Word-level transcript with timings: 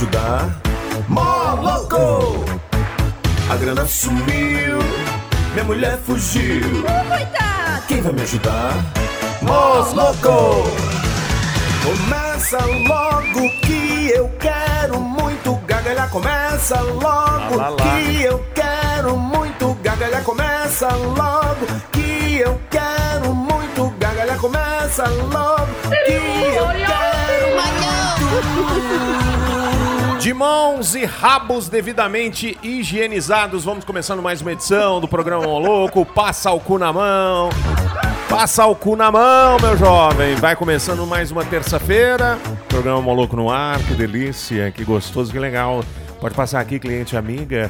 Ajudar? 0.00 0.48
Mó 1.08 1.54
louco! 1.60 2.44
A 3.50 3.56
grana 3.56 3.84
sumiu, 3.86 4.78
minha 5.52 5.64
mulher 5.64 5.98
fugiu. 6.06 6.82
Coitado! 7.08 7.82
Quem 7.86 8.00
vai 8.00 8.12
me 8.12 8.22
ajudar? 8.22 8.72
Mós 9.42 9.92
louco! 9.92 10.70
Começa 11.84 12.58
logo 12.88 13.48
que 13.60 14.10
eu 14.14 14.28
quero 14.38 15.00
muito 15.00 15.54
gargalhar. 15.66 16.08
Começa 16.10 16.80
logo 16.80 17.56
Lá, 17.56 17.68
lá, 17.68 17.68
lá. 17.70 17.76
que 17.76 18.22
eu 18.22 18.44
quero 18.54 19.16
muito 19.18 19.74
gargalhar. 19.82 20.22
Começa 20.22 20.88
logo 20.94 21.66
que 21.92 22.38
eu 22.38 22.58
quero 22.70 23.34
muito 23.34 23.90
gargalhar. 23.98 24.38
Começa 24.38 25.04
logo 25.08 25.66
que 26.06 26.12
eu 26.12 26.66
quero 26.68 26.89
De 30.30 30.34
mãos 30.34 30.94
e 30.94 31.04
rabos 31.04 31.68
devidamente 31.68 32.56
higienizados, 32.62 33.64
vamos 33.64 33.84
começando 33.84 34.22
mais 34.22 34.40
uma 34.40 34.52
edição 34.52 35.00
do 35.00 35.08
programa 35.08 35.44
Ô 35.44 35.58
Louco. 35.58 36.06
Passa 36.06 36.52
o 36.52 36.60
cu 36.60 36.78
na 36.78 36.92
mão. 36.92 37.48
Passa 38.28 38.64
o 38.64 38.76
cu 38.76 38.94
na 38.94 39.10
mão, 39.10 39.56
meu 39.60 39.76
jovem. 39.76 40.36
Vai 40.36 40.54
começando 40.54 41.04
mais 41.04 41.32
uma 41.32 41.44
terça-feira. 41.44 42.38
Programa 42.68 43.02
Moloco 43.02 43.34
no 43.34 43.50
ar, 43.50 43.80
que 43.80 43.92
delícia, 43.94 44.70
que 44.70 44.84
gostoso, 44.84 45.32
que 45.32 45.38
legal. 45.40 45.84
Pode 46.20 46.36
passar 46.36 46.60
aqui, 46.60 46.78
cliente 46.78 47.16
amiga. 47.16 47.68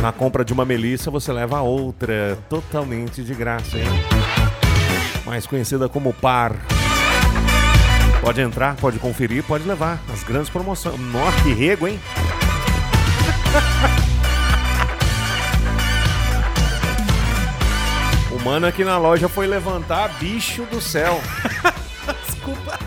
Na 0.00 0.10
compra 0.10 0.42
de 0.42 0.54
uma 0.54 0.64
melissa, 0.64 1.10
você 1.10 1.34
leva 1.34 1.58
a 1.58 1.62
outra, 1.62 2.38
totalmente 2.48 3.22
de 3.22 3.34
graça, 3.34 3.76
hein? 3.76 3.84
Mais 5.26 5.46
conhecida 5.46 5.86
como 5.86 6.14
par. 6.14 6.56
Pode 8.24 8.40
entrar, 8.40 8.74
pode 8.76 8.98
conferir, 8.98 9.44
pode 9.44 9.68
levar. 9.68 10.00
As 10.10 10.24
grandes 10.24 10.48
promoções. 10.48 10.98
Nossa, 10.98 11.42
que 11.42 11.52
rego, 11.52 11.86
hein? 11.86 12.00
O 18.32 18.42
mano 18.44 18.66
aqui 18.66 18.82
na 18.82 18.98
loja 18.98 19.28
foi 19.28 19.46
levantar 19.46 20.08
bicho 20.18 20.64
do 20.64 20.80
céu. 20.80 21.20
Desculpa. 22.26 22.78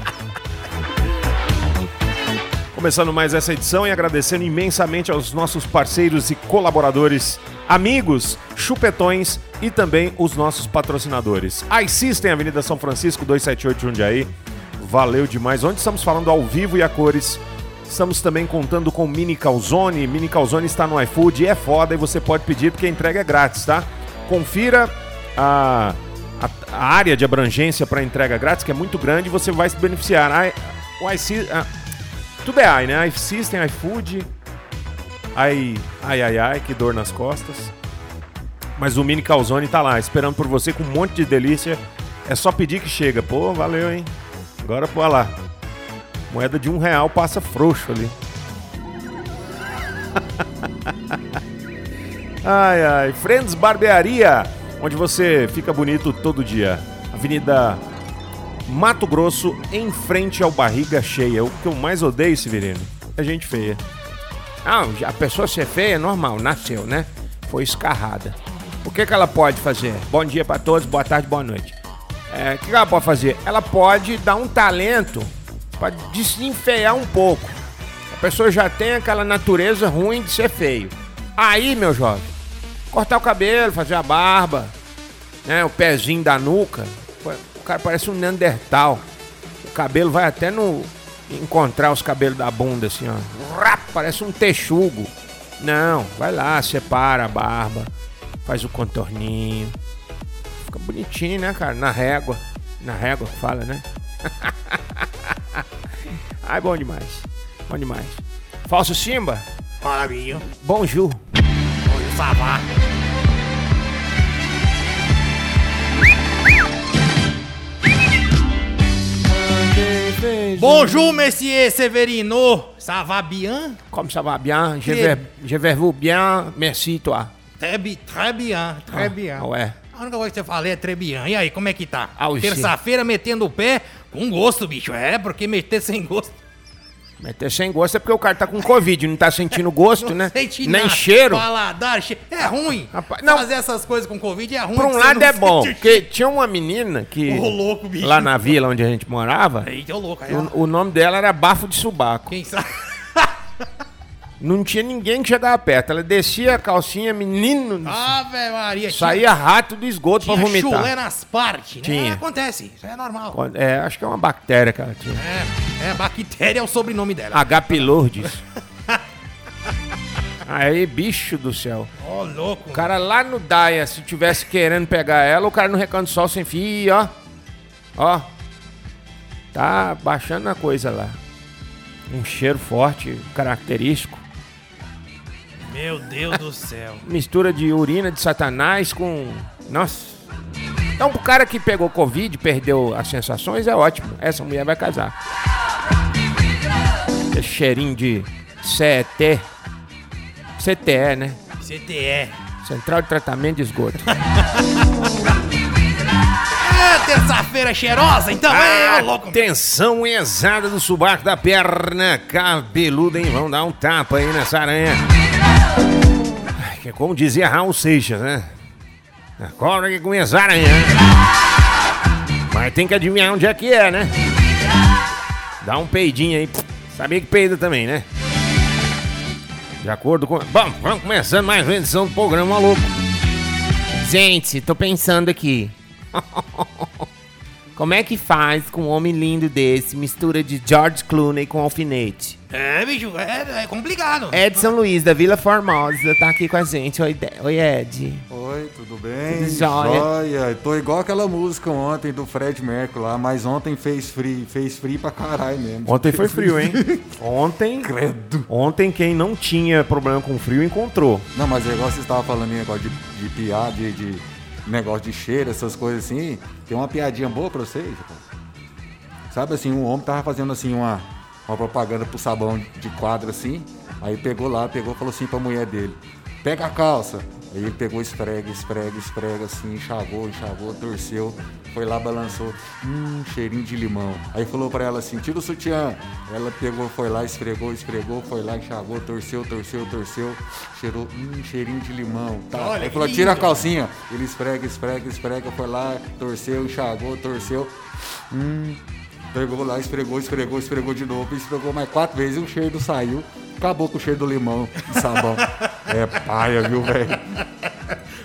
Começando 2.74 3.14
mais 3.14 3.34
essa 3.36 3.54
edição 3.54 3.86
e 3.86 3.92
agradecendo 3.92 4.44
imensamente 4.44 5.12
aos 5.12 5.34
nossos 5.34 5.66
parceiros 5.66 6.32
e 6.32 6.36
colaboradores, 6.36 7.40
amigos, 7.70 8.38
chupetões 8.56 9.40
e 9.62 9.70
também 9.70 10.14
os 10.18 10.36
nossos 10.36 10.66
patrocinadores. 10.68 11.64
iSystem, 11.84 12.32
Avenida 12.32 12.62
São 12.62 12.78
Francisco 12.78 13.24
278 13.24 13.80
Jundiaí. 13.80 14.28
Valeu 14.90 15.28
demais. 15.28 15.64
Onde 15.64 15.78
estamos 15.80 16.04
falando 16.04 16.30
ao 16.30 16.42
vivo 16.44 16.78
e 16.78 16.84
a 16.84 16.90
cores. 16.90 17.40
Estamos 17.86 18.22
também 18.22 18.46
contando 18.46 18.92
com 18.92 19.08
Mini 19.08 19.36
Calzone. 19.36 20.06
Mini 20.08 20.28
Calzone 20.28 20.66
está 20.66 20.86
no 20.86 21.02
iFood, 21.02 21.46
é 21.48 21.56
foda 21.56 21.94
e 21.94 21.98
você 21.98 22.20
pode 22.20 22.44
pedir 22.44 22.72
porque 22.72 22.86
a 22.86 22.90
entrega 22.90 23.22
é 23.22 23.24
grátis, 23.24 23.66
tá? 23.66 23.84
Confira 24.28 24.90
a, 25.38 25.94
a, 26.42 26.50
a 26.74 26.86
área 26.86 27.16
de 27.16 27.24
abrangência 27.24 27.88
para 27.88 28.04
entrega 28.04 28.38
grátis, 28.38 28.64
que 28.66 28.72
é 28.72 28.74
muito 28.74 28.98
grande, 28.98 29.28
e 29.30 29.32
você 29.32 29.52
vai 29.52 29.70
se 29.70 29.78
beneficiar. 29.78 30.30
A, 30.32 30.52
o 31.02 31.10
iSy- 31.12 31.48
a- 31.50 31.66
tudo 32.44 32.60
é 32.60 32.84
i, 32.84 32.88
né? 32.88 33.08
iSystem, 33.08 33.64
iFood, 33.66 34.26
ai, 35.36 35.76
ai, 36.04 36.22
ai, 36.22 36.38
ai, 36.38 36.60
que 36.60 36.74
dor 36.74 36.94
nas 36.94 37.10
costas. 37.12 37.72
Mas 38.78 38.98
o 38.98 39.04
Mini 39.04 39.22
Calzone 39.22 39.68
tá 39.68 39.82
lá, 39.82 39.98
esperando 39.98 40.36
por 40.36 40.46
você 40.48 40.72
com 40.74 40.84
um 40.84 40.92
monte 40.92 41.14
de 41.16 41.26
delícia. 41.26 41.78
É 42.30 42.36
só 42.36 42.52
pedir 42.52 42.82
que 42.82 42.90
chega. 42.90 43.24
Pô, 43.24 43.54
valeu, 43.54 43.92
hein? 43.92 44.04
Agora, 44.68 44.86
pô, 44.86 45.08
lá. 45.08 45.30
Moeda 46.34 46.60
de 46.60 46.70
um 46.70 46.78
real 46.78 47.10
passa 47.10 47.40
frouxo 47.40 47.90
ali. 47.90 48.10
ai, 52.44 52.84
ai. 52.84 53.14
Friends 53.14 53.56
Barbearia, 53.56 54.44
onde 54.82 54.94
você 54.98 55.48
fica 55.54 55.72
bonito 55.72 56.12
todo 56.12 56.44
dia. 56.44 56.78
Avenida 57.14 57.78
Mato 58.68 59.08
Grosso, 59.08 59.56
em 59.72 59.90
frente 59.90 60.44
ao 60.44 60.52
Barriga 60.52 61.02
Cheia. 61.02 61.46
O 61.46 61.50
que 61.50 61.68
eu 61.68 61.74
mais 61.74 62.04
odeio, 62.04 62.36
Severino, 62.36 62.82
é 63.16 63.24
gente 63.24 63.48
feia. 63.48 63.78
Ah, 64.66 64.84
a 65.06 65.14
pessoa 65.14 65.48
ser 65.48 65.66
feia 65.66 65.96
é 65.96 65.98
normal, 65.98 66.42
nasceu, 66.42 66.86
né? 66.86 67.06
Foi 67.50 67.64
escarrada. 67.64 68.36
O 68.84 68.92
que, 68.92 69.06
que 69.06 69.14
ela 69.14 69.30
pode 69.30 69.62
fazer? 69.62 69.94
Bom 70.12 70.26
dia 70.26 70.44
pra 70.44 70.60
todos, 70.60 70.86
boa 70.86 71.06
tarde, 71.06 71.26
boa 71.26 71.42
noite. 71.42 71.77
É, 72.34 72.56
o 72.56 72.58
que, 72.58 72.74
ela 72.74 72.86
pode 72.86 73.06
fazer? 73.06 73.38
Ela 73.46 73.62
pode 73.62 74.18
dar 74.18 74.36
um 74.36 74.48
talento 74.48 75.26
pra 75.80 75.90
desenfeiar 75.90 76.96
um 76.96 77.06
pouco. 77.08 77.48
A 78.14 78.18
pessoa 78.20 78.52
já 78.52 78.70
tem 78.70 78.94
aquela 78.94 79.24
natureza 79.24 79.88
ruim 79.88 80.22
de 80.22 80.32
ser 80.32 80.50
feio. 80.50 80.90
Aí, 81.36 81.76
meu 81.76 81.94
jovem, 81.94 82.24
cortar 82.92 83.18
o 83.18 83.22
cabelo, 83.22 83.72
fazer 83.72 83.96
a 83.96 84.04
barba, 84.04 84.68
né? 85.46 85.64
O 85.64 85.70
pezinho 85.70 86.24
da 86.24 86.38
nuca. 86.40 86.86
O 87.56 87.60
cara 87.64 87.80
parece 87.80 88.10
um 88.10 88.14
Neandertal. 88.14 89.00
O 89.66 89.72
cabelo 89.72 90.10
vai 90.10 90.26
até 90.26 90.50
no. 90.50 90.84
encontrar 91.30 91.92
os 91.92 92.02
cabelos 92.02 92.38
da 92.38 92.50
bunda, 92.50 92.88
assim, 92.88 93.08
ó. 93.08 93.60
Rap, 93.60 93.88
Parece 93.94 94.24
um 94.24 94.32
texugo. 94.32 95.06
Não, 95.62 96.06
vai 96.20 96.32
lá, 96.32 96.62
separa 96.62 97.26
a 97.26 97.28
barba, 97.28 97.84
faz 98.46 98.64
o 98.64 98.70
contorninho. 98.70 99.72
Fica 100.78 100.92
bonitinho, 100.92 101.40
né, 101.42 101.54
cara? 101.54 101.74
Na 101.74 101.92
régua. 101.92 102.38
Na 102.82 102.94
régua 102.94 103.28
que 103.28 103.36
fala, 103.38 103.66
né? 103.66 103.82
Ai, 106.48 106.62
bom 106.62 106.78
demais. 106.78 107.22
Bom 107.70 107.78
demais. 107.78 108.06
Falso 108.68 108.94
Simba, 108.94 109.42
Binho. 110.08 110.42
bonjour. 110.64 111.12
Oi, 111.36 112.18
Savá. 112.18 112.60
Bonjour, 120.60 121.14
Monsieur 121.14 121.70
Severino. 121.70 122.64
Ça 122.78 123.04
va 123.04 123.22
bien? 123.22 123.72
Comme 123.92 124.10
ça 124.10 124.22
va 124.22 124.38
bien? 124.38 124.80
Je 124.80 124.92
vais, 124.94 125.18
je 125.46 125.56
vais 125.58 125.76
vous 125.76 125.94
bien, 125.94 126.52
merci 126.58 127.00
toi. 127.00 127.28
Très, 127.60 127.78
très 128.06 128.34
bien, 128.34 128.78
très 128.86 129.06
Ah, 129.06 129.10
bien. 129.10 129.42
Ué. 129.44 129.68
A 129.98 130.02
única 130.02 130.18
coisa 130.18 130.32
que 130.32 130.40
você 130.40 130.44
falei 130.44 130.74
é 130.74 130.76
très 130.76 130.96
bien. 130.96 131.28
E 131.28 131.36
aí, 131.36 131.50
como 131.50 131.68
é 131.68 131.74
que 131.74 131.88
tá? 131.88 132.10
O 132.30 132.40
Terça-feira 132.40 133.04
metendo 133.04 133.46
o 133.46 133.50
pé 133.50 133.82
com 134.12 134.30
gosto, 134.30 134.68
bicho. 134.68 134.94
É, 134.94 135.18
porque 135.18 135.48
meter 135.48 135.82
sem 135.82 136.04
gosto. 136.04 136.32
Meter 137.20 137.52
sem 137.52 137.72
gosto 137.72 137.98
é 137.98 138.00
porque 138.00 138.14
o 138.14 138.20
cara 138.20 138.36
tá 138.36 138.46
com 138.46 138.62
Covid, 138.62 139.08
não 139.08 139.18
tá 139.18 139.32
sentindo 139.32 139.72
gosto, 139.72 140.14
né? 140.14 140.30
sente 140.30 140.68
Nem 140.68 140.84
nada. 140.84 140.94
cheiro. 140.94 141.36
Paladar, 141.36 142.00
che... 142.00 142.16
É 142.30 142.46
ruim. 142.46 142.88
Rapaz, 142.94 143.24
não. 143.24 143.38
Fazer 143.38 143.56
essas 143.56 143.86
coisas 143.86 144.08
com 144.08 144.20
Covid 144.20 144.56
é 144.56 144.64
ruim. 144.64 144.76
Por 144.76 144.86
um 144.86 144.98
lado 144.98 145.20
não 145.20 145.26
é 145.28 145.34
bom, 145.34 145.62
o 145.62 145.64
porque 145.64 146.02
tinha 146.02 146.28
uma 146.28 146.46
menina 146.46 147.08
que. 147.10 147.32
Ô, 147.32 147.50
louco, 147.50 147.90
bicho. 147.90 148.06
Lá 148.06 148.22
na 148.22 148.38
vila 148.38 148.68
onde 148.68 148.84
a 148.84 148.88
gente 148.88 149.10
morava, 149.10 149.66
Eita, 149.68 149.96
ô 149.96 150.00
louco. 150.00 150.24
Aí, 150.24 150.32
o, 150.32 150.52
o 150.54 150.68
nome 150.68 150.92
dela 150.92 151.18
era 151.18 151.34
Bafo 151.34 151.68
de 151.68 151.76
Subaco. 151.76 152.30
Quem 152.30 152.44
sabe? 152.44 152.68
Não 154.40 154.64
tinha 154.64 154.84
ninguém 154.84 155.24
que 155.24 155.30
chegava 155.30 155.58
perto. 155.58 155.90
Ela 155.92 156.04
descia 156.04 156.56
a 156.56 156.60
calcinha, 156.60 157.12
menino. 157.14 157.82
Ave 157.90 158.50
Maria. 158.52 158.92
saía 158.92 159.34
rato 159.34 159.76
do 159.76 159.86
esgoto 159.86 160.26
tinha, 160.26 160.38
pra 160.38 160.46
tinha 160.46 160.62
vomitar. 160.62 160.80
chulé 160.80 160.96
nas 160.96 161.24
partes, 161.24 161.76
né? 161.78 161.82
Tinha. 161.82 162.14
Acontece, 162.14 162.72
isso 162.76 162.86
é 162.86 162.96
normal. 162.96 163.34
É, 163.56 163.80
acho 163.80 163.98
que 163.98 164.06
é 164.06 164.08
uma 164.08 164.18
bactéria 164.18 164.72
que 164.72 164.80
ela 164.82 164.96
tinha. 165.00 165.16
É, 165.16 165.90
é, 165.90 165.94
bactéria 165.96 166.60
é 166.60 166.64
o 166.64 166.68
sobrenome 166.68 167.16
dela. 167.16 167.36
H. 167.36 167.62
pylordes. 167.62 168.32
Aí, 170.48 170.86
bicho 170.86 171.38
do 171.38 171.54
céu. 171.54 171.88
Ô, 172.08 172.24
louco. 172.24 172.70
O 172.70 172.74
cara 172.74 172.98
lá 172.98 173.24
no 173.24 173.40
Daia, 173.40 173.86
se 173.86 174.02
tivesse 174.02 174.46
querendo 174.46 174.88
pegar 174.88 175.24
ela, 175.24 175.48
o 175.48 175.52
cara 175.52 175.68
no 175.68 175.78
Recanto 175.78 176.10
Sol 176.10 176.28
sem 176.28 176.46
fio, 176.46 176.94
ó. 176.96 177.08
Ó. 177.98 178.22
Tá 179.52 179.96
baixando 179.96 180.48
a 180.48 180.56
coisa 180.56 180.90
lá. 180.92 181.10
Um 182.14 182.24
cheiro 182.24 182.58
forte, 182.60 183.20
característico. 183.36 184.18
Meu 185.78 186.00
Deus 186.00 186.36
do 186.40 186.52
céu. 186.52 186.96
Mistura 187.06 187.54
de 187.54 187.72
urina 187.72 188.12
de 188.12 188.20
satanás 188.20 188.92
com. 188.92 189.32
Nossa. 189.70 190.18
Então, 190.96 191.12
pro 191.12 191.20
cara 191.20 191.46
que 191.46 191.60
pegou 191.60 191.88
Covid, 191.88 192.36
perdeu 192.40 192.96
as 192.96 193.08
sensações, 193.08 193.68
é 193.68 193.76
ótimo. 193.76 194.10
Essa 194.20 194.44
mulher 194.44 194.66
vai 194.66 194.76
casar. 194.76 195.14
Esse 197.38 197.44
cheirinho 197.44 197.96
de 197.96 198.26
CET. 198.64 199.40
CTE, 200.60 201.16
né? 201.16 201.36
CTE. 201.62 202.34
Central 202.68 203.04
de 203.04 203.10
Tratamento 203.10 203.58
de 203.58 203.62
Esgoto. 203.62 204.00
É, 206.80 207.00
terça-feira 207.00 207.74
cheirosa, 207.74 208.32
então, 208.32 208.54
é, 208.54 209.02
louco. 209.02 209.32
Tensão 209.32 210.06
exata 210.06 210.70
do 210.70 210.80
subaco 210.80 211.24
da 211.24 211.36
perna 211.36 212.18
cabeluda, 212.18 213.20
hein? 213.20 213.26
Vamos 213.32 213.52
dar 213.52 213.66
um 213.66 213.72
tapa 213.72 214.18
aí 214.18 214.28
nessa 214.28 214.60
aranha. 214.60 214.96
Que 216.82 216.90
é 216.90 216.92
como 216.92 217.14
dizia 217.14 217.50
Raul 217.50 217.74
Seixas, 217.74 218.22
né? 218.22 218.44
A 219.40 219.48
cobra 219.48 219.90
que 219.90 220.00
come 220.00 220.20
as 220.20 220.34
aranhas. 220.34 220.70
Mas 222.54 222.74
tem 222.74 222.88
que 222.88 222.94
adivinhar 222.94 223.34
onde 223.34 223.46
é 223.46 223.54
que 223.54 223.72
é, 223.72 223.92
né? 223.92 224.10
Dá 225.66 225.78
um 225.78 225.86
peidinho 225.86 226.40
aí. 226.40 226.50
Sabia 226.96 227.20
que 227.20 227.28
peida 227.28 227.58
também, 227.58 227.86
né? 227.86 228.04
De 229.82 229.90
acordo 229.90 230.26
com. 230.26 230.40
Bom, 230.40 230.72
vamos 230.82 231.02
começando 231.02 231.46
mais 231.46 231.68
uma 231.68 231.76
edição 231.76 232.08
do 232.08 232.14
programa 232.14 232.56
maluco. 232.56 232.82
Gente, 234.10 234.62
tô 234.62 234.74
pensando 234.74 235.30
aqui. 235.30 235.70
Como 237.78 237.94
é 237.94 238.02
que 238.02 238.18
faz 238.18 238.64
com 238.72 238.82
um 238.82 238.88
homem 238.88 239.14
lindo 239.14 239.48
desse, 239.48 239.96
mistura 239.96 240.42
de 240.44 240.60
George 240.66 241.04
Clooney 241.04 241.46
com 241.46 241.60
alfinete? 241.60 242.40
É, 242.52 242.84
bicho, 242.84 243.12
é, 243.16 243.64
é 243.64 243.68
complicado. 243.68 244.34
Edson 244.34 244.72
Luiz, 244.72 245.04
da 245.04 245.14
Vila 245.14 245.38
Formosa, 245.38 246.16
tá 246.20 246.30
aqui 246.30 246.48
com 246.48 246.58
a 246.58 246.64
gente. 246.64 247.00
Oi, 247.04 247.14
De- 247.14 247.30
Oi 247.44 247.60
Ed. 247.60 248.14
Oi, 248.32 248.70
tudo 248.76 248.98
bem? 248.98 249.44
Tudo 249.46 249.50
jóia. 249.60 250.00
Jóia. 250.00 250.58
Tô 250.64 250.76
igual 250.76 251.00
aquela 251.02 251.28
música 251.28 251.70
ontem 251.70 252.12
do 252.12 252.26
Fred 252.26 252.64
Mercury 252.64 253.04
lá, 253.04 253.16
mas 253.16 253.46
ontem 253.46 253.76
fez 253.76 254.10
frio, 254.10 254.48
fez 254.50 254.76
frio 254.80 254.98
pra 254.98 255.12
caralho 255.12 255.60
mesmo. 255.60 255.86
Ontem 255.94 256.12
foi 256.12 256.28
frio, 256.28 256.60
hein? 256.60 256.72
Ontem. 257.22 257.82
Credo. 257.82 258.44
Ontem 258.50 258.92
quem 258.92 259.14
não 259.14 259.36
tinha 259.36 259.84
problema 259.84 260.20
com 260.20 260.40
frio 260.40 260.64
encontrou. 260.64 261.22
Não, 261.38 261.46
mas 261.46 261.68
é 261.70 261.74
igual 261.74 261.92
você 261.92 262.00
estava 262.00 262.24
falando 262.24 262.50
negócio 262.50 262.90
de, 262.90 262.90
de 263.22 263.30
piada, 263.36 263.72
de, 263.74 263.92
de 263.92 264.16
negócio 264.68 265.04
de 265.04 265.14
cheiro, 265.14 265.50
essas 265.50 265.76
coisas 265.76 266.06
assim. 266.06 266.38
Tem 266.68 266.78
uma 266.78 266.88
piadinha 266.88 267.30
boa 267.30 267.50
pra 267.50 267.62
vocês, 267.62 267.98
rapaz. 267.98 268.20
Sabe 269.34 269.54
assim, 269.54 269.72
um 269.72 269.84
homem 269.86 270.06
tava 270.06 270.24
fazendo 270.24 270.52
assim 270.52 270.74
uma, 270.74 271.00
uma 271.48 271.56
propaganda 271.56 272.06
pro 272.06 272.18
sabão 272.18 272.58
de 272.58 272.90
quadro 272.92 273.30
assim. 273.30 273.64
Aí 274.02 274.18
pegou 274.18 274.48
lá, 274.48 274.68
pegou 274.68 274.94
falou 274.96 275.14
assim 275.14 275.28
pra 275.28 275.40
mulher 275.40 275.66
dele: 275.66 275.96
Pega 276.44 276.66
a 276.66 276.70
calça. 276.70 277.20
Aí 277.58 277.64
ele 277.64 277.72
pegou, 277.72 278.00
esfrega, 278.00 278.52
esfrega, 278.52 278.96
esfrega 279.00 279.46
assim, 279.46 279.74
enxagou, 279.74 280.30
enxagou, 280.30 280.76
torceu, 280.76 281.34
foi 281.74 281.86
lá, 281.86 282.00
balançou. 282.00 282.54
Hum, 282.86 283.24
cheirinho 283.34 283.64
de 283.64 283.76
limão. 283.76 284.14
Aí 284.36 284.46
falou 284.46 284.70
pra 284.70 284.84
ela 284.84 285.00
assim: 285.00 285.18
Tira 285.18 285.40
o 285.40 285.42
sutiã. 285.42 285.98
Ela 286.32 286.54
pegou, 286.60 286.88
foi 286.88 287.10
lá, 287.10 287.26
esfregou, 287.26 287.74
esfregou, 287.74 288.22
foi 288.22 288.44
lá, 288.44 288.58
enxagou, 288.58 289.00
torceu, 289.00 289.44
torceu, 289.44 289.88
torceu. 289.88 290.36
Cheirou, 290.80 291.08
hum, 291.16 291.44
cheirinho 291.44 291.80
de 291.80 291.94
limão. 291.94 292.40
Tá. 292.52 292.60
Olha, 292.60 292.84
Aí 292.84 292.92
falou: 292.92 293.08
Tira 293.08 293.32
a 293.32 293.36
calcinha. 293.36 293.90
Ele 294.12 294.26
esfrega, 294.26 294.64
esfrega, 294.64 295.10
esfrega, 295.10 295.52
foi 295.52 295.66
lá, 295.66 295.98
torceu, 296.20 296.64
enxagou, 296.64 297.18
torceu. 297.18 297.68
Hum, 298.32 298.76
pegou 299.38 299.64
lá, 299.66 299.80
esfregou, 299.80 300.20
esfregou, 300.20 300.60
esfregou 300.60 300.94
de 300.94 301.06
novo, 301.06 301.36
esfregou 301.36 301.72
mais 301.74 301.90
quatro 301.90 302.18
vezes 302.18 302.38
e 302.38 302.40
o 302.40 302.48
cheiro 302.48 302.80
saiu. 302.80 303.24
Acabou 303.58 303.88
com 303.90 303.98
o 303.98 304.02
cheiro 304.02 304.20
do 304.20 304.26
limão 304.26 304.68
de 304.94 305.00
sabão. 305.02 305.36
é 305.88 306.06
paia, 306.06 306.62
viu, 306.68 306.82
velho? 306.84 307.20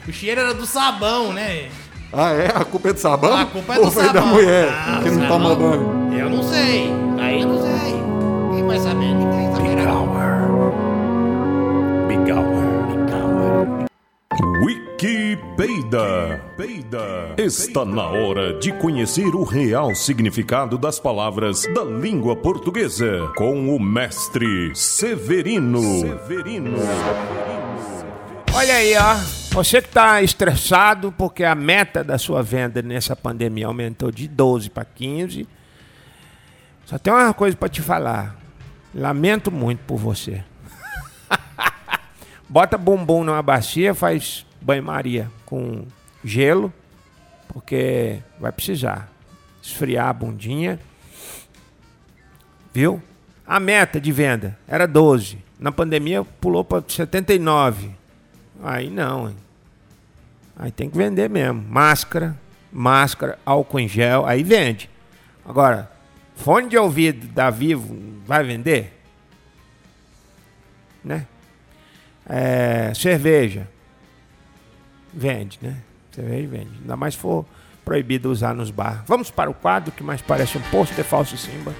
O 0.07 0.13
cheiro 0.13 0.41
era 0.41 0.55
do 0.55 0.67
sabão, 0.67 1.33
né? 1.33 1.69
Ah, 2.13 2.33
é? 2.33 2.47
A 2.55 2.65
culpa 2.65 2.91
é 2.91 2.93
do 2.93 2.99
sabão? 3.01 3.37
A 3.37 3.47
culpa 3.47 3.75
é 3.75 3.79
Ou 3.79 3.89
do 3.91 3.95
da 3.95 4.05
sabão. 4.05 4.27
mulher 4.27 4.69
Ah, 4.71 5.01
que 5.03 5.11
não 5.11 5.25
o 5.25 5.29
toma 5.29 5.49
sabão. 5.51 5.71
banho? 5.71 6.19
Eu 6.19 6.31
não 6.31 6.43
sei. 6.43 6.91
Aí 7.19 7.41
eu 7.41 7.49
não 7.49 7.63
sei. 7.63 7.95
Quem 8.55 8.67
vai 8.67 8.79
saber? 8.79 9.15
Ninguém 9.15 9.52
Wikipedia. 15.03 16.41
Está 17.37 17.85
na 17.85 18.07
hora 18.07 18.57
de 18.61 18.71
conhecer 18.71 19.35
o 19.35 19.43
real 19.43 19.97
significado 19.97 20.79
das 20.79 21.01
palavras 21.01 21.67
da 21.75 21.83
língua 21.83 22.37
portuguesa 22.37 23.29
com 23.37 23.75
o 23.75 23.81
mestre 23.81 24.71
Severino. 24.77 25.83
Severino. 25.83 26.77
Olha 28.55 28.75
aí, 28.75 28.97
ó. 28.97 29.15
Você 29.51 29.83
que 29.83 29.89
tá 29.89 30.23
estressado 30.23 31.11
porque 31.11 31.43
a 31.43 31.57
meta 31.57 32.05
da 32.05 32.17
sua 32.17 32.41
venda 32.41 32.81
nessa 32.81 33.17
pandemia 33.17 33.67
aumentou 33.67 34.13
de 34.13 34.29
12 34.29 34.71
para 34.71 34.85
15. 34.85 35.49
Só 36.85 36.97
tem 36.97 37.13
uma 37.13 37.35
coisa 37.35 37.57
para 37.57 37.69
te 37.69 37.83
falar. 37.83 38.37
Lamento 38.95 39.51
muito 39.51 39.81
por 39.81 39.99
você. 39.99 40.45
Bota 42.49 42.79
bumbum 42.79 43.25
numa 43.25 43.43
bacia, 43.43 43.95
faz 43.95 44.47
banho-maria 44.63 45.31
com 45.45 45.87
gelo, 46.25 46.73
porque 47.49 48.19
vai 48.41 48.53
precisar 48.53 49.11
esfriar 49.63 50.09
a 50.09 50.13
bundinha. 50.13 50.79
Viu? 52.73 53.03
A 53.47 53.61
meta 53.61 54.01
de 54.01 54.11
venda 54.11 54.59
era 54.67 54.87
12. 54.87 55.39
Na 55.59 55.71
pandemia 55.71 56.25
pulou 56.25 56.65
para 56.65 56.83
79. 56.87 57.91
Aí 58.63 58.89
não, 58.89 59.29
hein? 59.29 59.37
Aí 60.57 60.71
tem 60.71 60.89
que 60.89 60.97
vender 60.97 61.29
mesmo. 61.29 61.63
Máscara, 61.69 62.39
máscara, 62.73 63.39
álcool 63.45 63.81
em 63.81 63.89
gel, 63.89 64.25
aí 64.27 64.43
vende. 64.43 64.89
Agora, 65.45 65.91
fone 66.37 66.69
de 66.69 66.79
ouvido 66.79 67.27
da 67.29 67.51
Vivo 67.51 67.97
vai 68.25 68.45
vender? 68.45 68.99
Né? 71.05 71.27
É, 72.27 72.93
cerveja. 72.95 73.69
Vende, 75.13 75.59
né? 75.61 75.77
Cerveja 76.15 76.49
vende. 76.49 76.71
Ainda 76.81 76.97
mais 76.97 77.15
for 77.15 77.45
proibido 77.85 78.31
usar 78.31 78.55
nos 78.55 78.71
bar. 78.71 79.05
Vamos 79.07 79.31
para 79.31 79.51
o 79.51 79.55
quadro 79.55 79.93
que 79.93 80.03
mais 80.03 80.23
parece 80.23 80.57
um 80.57 80.61
pôster 80.63 81.05
falso 81.05 81.37
Simba. 81.37 81.75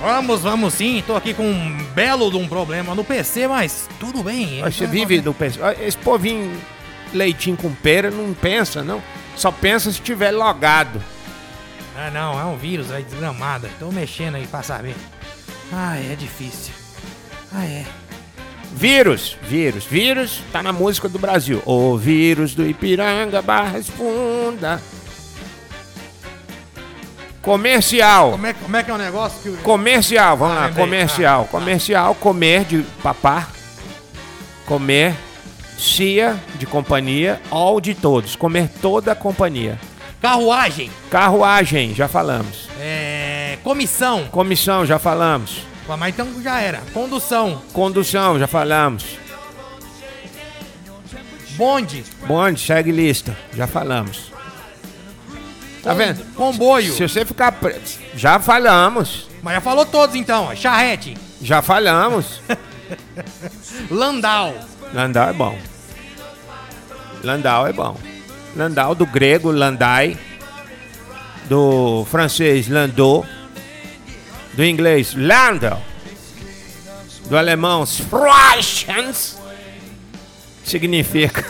Vamos, 0.00 0.42
vamos 0.42 0.74
sim. 0.74 1.02
Tô 1.06 1.16
aqui 1.16 1.32
com 1.32 1.48
um 1.48 1.84
belo 1.94 2.30
de 2.30 2.36
um 2.36 2.46
problema 2.46 2.94
no 2.94 3.04
PC, 3.04 3.48
mas 3.48 3.88
tudo 3.98 4.22
bem. 4.22 4.60
Você 4.62 4.86
vive 4.86 5.20
do 5.20 5.32
PC. 5.32 5.58
Esse 5.80 5.96
povinho 5.98 6.52
leitinho 7.12 7.56
com 7.56 7.72
pera 7.74 8.10
não 8.10 8.34
pensa, 8.34 8.82
não. 8.82 9.02
Só 9.34 9.50
pensa 9.50 9.90
se 9.90 10.00
tiver 10.00 10.30
logado. 10.30 11.00
Ah, 11.96 12.10
não, 12.10 12.38
é 12.38 12.44
um 12.44 12.56
vírus 12.56 12.90
aí 12.90 13.02
desgramado. 13.02 13.68
Tô 13.78 13.90
mexendo 13.90 14.34
aí 14.34 14.46
pra 14.46 14.62
saber. 14.62 14.94
Ai, 15.72 16.12
é 16.12 16.14
difícil. 16.14 16.74
Ah, 17.52 17.64
é. 17.64 17.86
Vírus, 18.76 19.38
vírus, 19.42 19.84
vírus 19.84 20.42
tá 20.52 20.62
na 20.62 20.70
música 20.70 21.08
do 21.08 21.18
Brasil. 21.18 21.62
O 21.64 21.96
vírus 21.96 22.54
do 22.54 22.68
Ipiranga, 22.68 23.40
Barras 23.40 23.88
Funda. 23.88 24.78
Comercial. 27.40 28.32
Como 28.32 28.46
é, 28.46 28.52
como 28.52 28.76
é 28.76 28.82
que 28.82 28.90
é 28.90 28.94
o 28.94 28.98
negócio 28.98 29.38
que. 29.42 29.62
Comercial, 29.62 30.36
vamos 30.36 30.58
Ah, 30.58 30.60
lá. 30.66 30.72
Comercial. 30.72 31.40
Ah, 31.40 31.44
ah. 31.44 31.50
Comercial, 31.50 32.14
comer 32.16 32.64
de 32.64 32.82
papar. 33.02 33.50
Comer. 34.66 35.14
Cia 35.78 36.36
de 36.58 36.66
companhia. 36.66 37.40
All 37.50 37.80
de 37.80 37.94
todos. 37.94 38.36
Comer 38.36 38.68
toda 38.82 39.12
a 39.12 39.14
companhia. 39.14 39.78
Carruagem. 40.20 40.90
Carruagem, 41.10 41.94
já 41.94 42.08
falamos. 42.08 42.68
É... 42.78 43.56
Comissão. 43.64 44.24
Comissão, 44.30 44.84
já 44.84 44.98
falamos. 44.98 45.65
Mas 45.88 46.14
então 46.14 46.42
já 46.42 46.60
era. 46.60 46.80
Condução. 46.92 47.62
Condução, 47.72 48.38
já 48.38 48.46
falamos. 48.46 49.04
Bonde. 51.50 52.04
Bonde, 52.26 52.60
segue 52.60 52.90
lista, 52.92 53.36
já 53.54 53.66
falamos. 53.66 54.32
Tá 55.82 55.94
vendo? 55.94 56.24
Comboio. 56.34 56.92
Se 56.92 57.06
você 57.08 57.24
ficar 57.24 57.52
preso. 57.52 58.00
Já 58.16 58.40
falamos. 58.40 59.28
Mas 59.40 59.54
já 59.54 59.60
falou 59.60 59.86
todos 59.86 60.16
então. 60.16 60.48
ó. 60.50 60.54
Charrete. 60.56 61.16
Já 61.40 61.62
falamos. 61.62 62.40
Landau. 63.88 64.52
Landau 64.92 65.28
é 65.28 65.32
bom. 65.32 65.58
Landau 67.22 67.66
é 67.68 67.72
bom. 67.72 67.96
Landau 68.56 68.94
do 68.96 69.06
grego, 69.06 69.52
Landai. 69.52 70.18
Do 71.48 72.04
francês, 72.10 72.66
Landau. 72.68 73.24
Do 74.56 74.64
inglês, 74.64 75.14
Landau. 75.14 75.82
Do 77.28 77.36
alemão, 77.36 77.84
Sprachens. 77.84 79.36
Significa. 80.64 81.44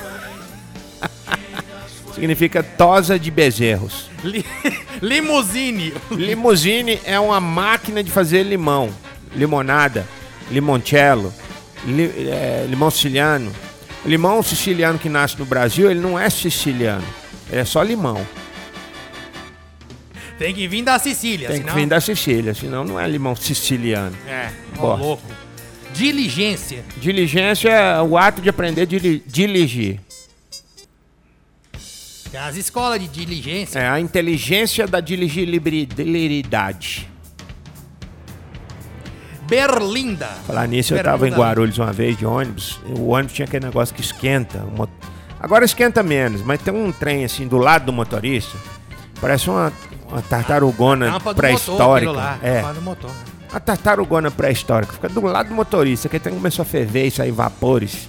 significa 2.13 2.65
tosa 2.65 3.17
de 3.17 3.31
bezerros. 3.31 4.11
Li... 4.25 4.45
Limusine. 5.01 5.95
Limusine 6.11 6.99
é 7.05 7.21
uma 7.21 7.41
máquina 7.41 8.03
de 8.03 8.11
fazer 8.11 8.43
limão, 8.43 8.91
limonada, 9.35 10.05
limoncello, 10.51 11.33
li, 11.87 12.11
é, 12.29 12.67
limão 12.69 12.91
siciliano. 12.91 13.53
O 14.05 14.09
limão 14.09 14.43
siciliano 14.43 14.99
que 14.99 15.09
nasce 15.09 15.39
no 15.39 15.45
Brasil, 15.45 15.89
ele 15.91 16.01
não 16.01 16.19
é 16.19 16.29
siciliano. 16.29 17.07
Ele 17.51 17.61
é 17.61 17.65
só 17.65 17.83
limão. 17.83 18.27
Tem 20.39 20.55
que 20.55 20.69
vir 20.69 20.83
da 20.83 20.99
Sicília, 20.99 21.49
Tem 21.49 21.59
senão... 21.59 21.73
que 21.75 21.81
vir 21.81 21.87
da 21.87 22.01
Sicília, 22.01 22.55
senão 22.55 22.85
não 22.85 23.01
é 23.01 23.09
limão 23.09 23.35
siciliano. 23.35 24.15
É, 24.29 24.51
ó, 24.77 24.81
Bosta. 24.81 25.05
louco. 25.05 25.23
Diligência. 25.95 26.85
Diligência 26.99 27.71
é 27.71 28.03
o 28.03 28.19
ato 28.19 28.43
de 28.43 28.49
aprender 28.51 28.83
a 28.83 28.85
dili- 28.85 29.23
dirigir. 29.27 29.99
Tem 32.31 32.39
As 32.41 32.57
escolas 32.57 33.01
de 33.01 33.09
diligência. 33.09 33.79
É 33.79 33.89
a 33.89 33.99
inteligência 33.99 34.87
da 34.87 35.01
diligibilidade. 35.01 37.09
Berlinda. 39.49 40.27
Falar 40.47 40.67
nisso, 40.67 40.95
eu 40.95 41.03
tava 41.03 41.29
em 41.29 41.33
Guarulhos 41.33 41.79
uma 41.79 41.93
vez 41.93 42.19
de 42.19 42.27
ônibus. 42.27 42.81
O 42.85 43.09
ônibus 43.11 43.33
tinha 43.35 43.47
aquele 43.47 43.65
negócio 43.65 43.95
que 43.95 44.01
esquenta. 44.01 44.59
o 44.65 44.77
mo- 44.77 44.89
Agora 45.41 45.65
esquenta 45.65 46.03
menos, 46.03 46.43
mas 46.43 46.61
tem 46.61 46.75
um 46.75 46.91
trem 46.91 47.25
assim 47.25 47.47
do 47.47 47.57
lado 47.57 47.87
do 47.87 47.93
motorista. 47.93 48.59
Parece 49.21 49.49
uma, 49.49 49.73
uma 50.09 50.23
tartarugona 50.23 51.19
pré-histórica. 51.35 52.39
É, 52.43 52.63
do 52.73 52.83
motor. 52.83 53.11
uma 53.51 53.61
tartarugona 53.61 54.31
pré-histórica. 54.31 54.93
Fica 54.93 55.09
do 55.09 55.21
lado 55.23 55.49
do 55.49 55.55
motorista, 55.55 56.09
que 56.09 56.19
tem 56.19 56.33
começou 56.33 56.63
a 56.63 56.67
ferver 56.67 57.07
e 57.07 57.11
sair 57.11 57.33
vapores. 57.33 58.09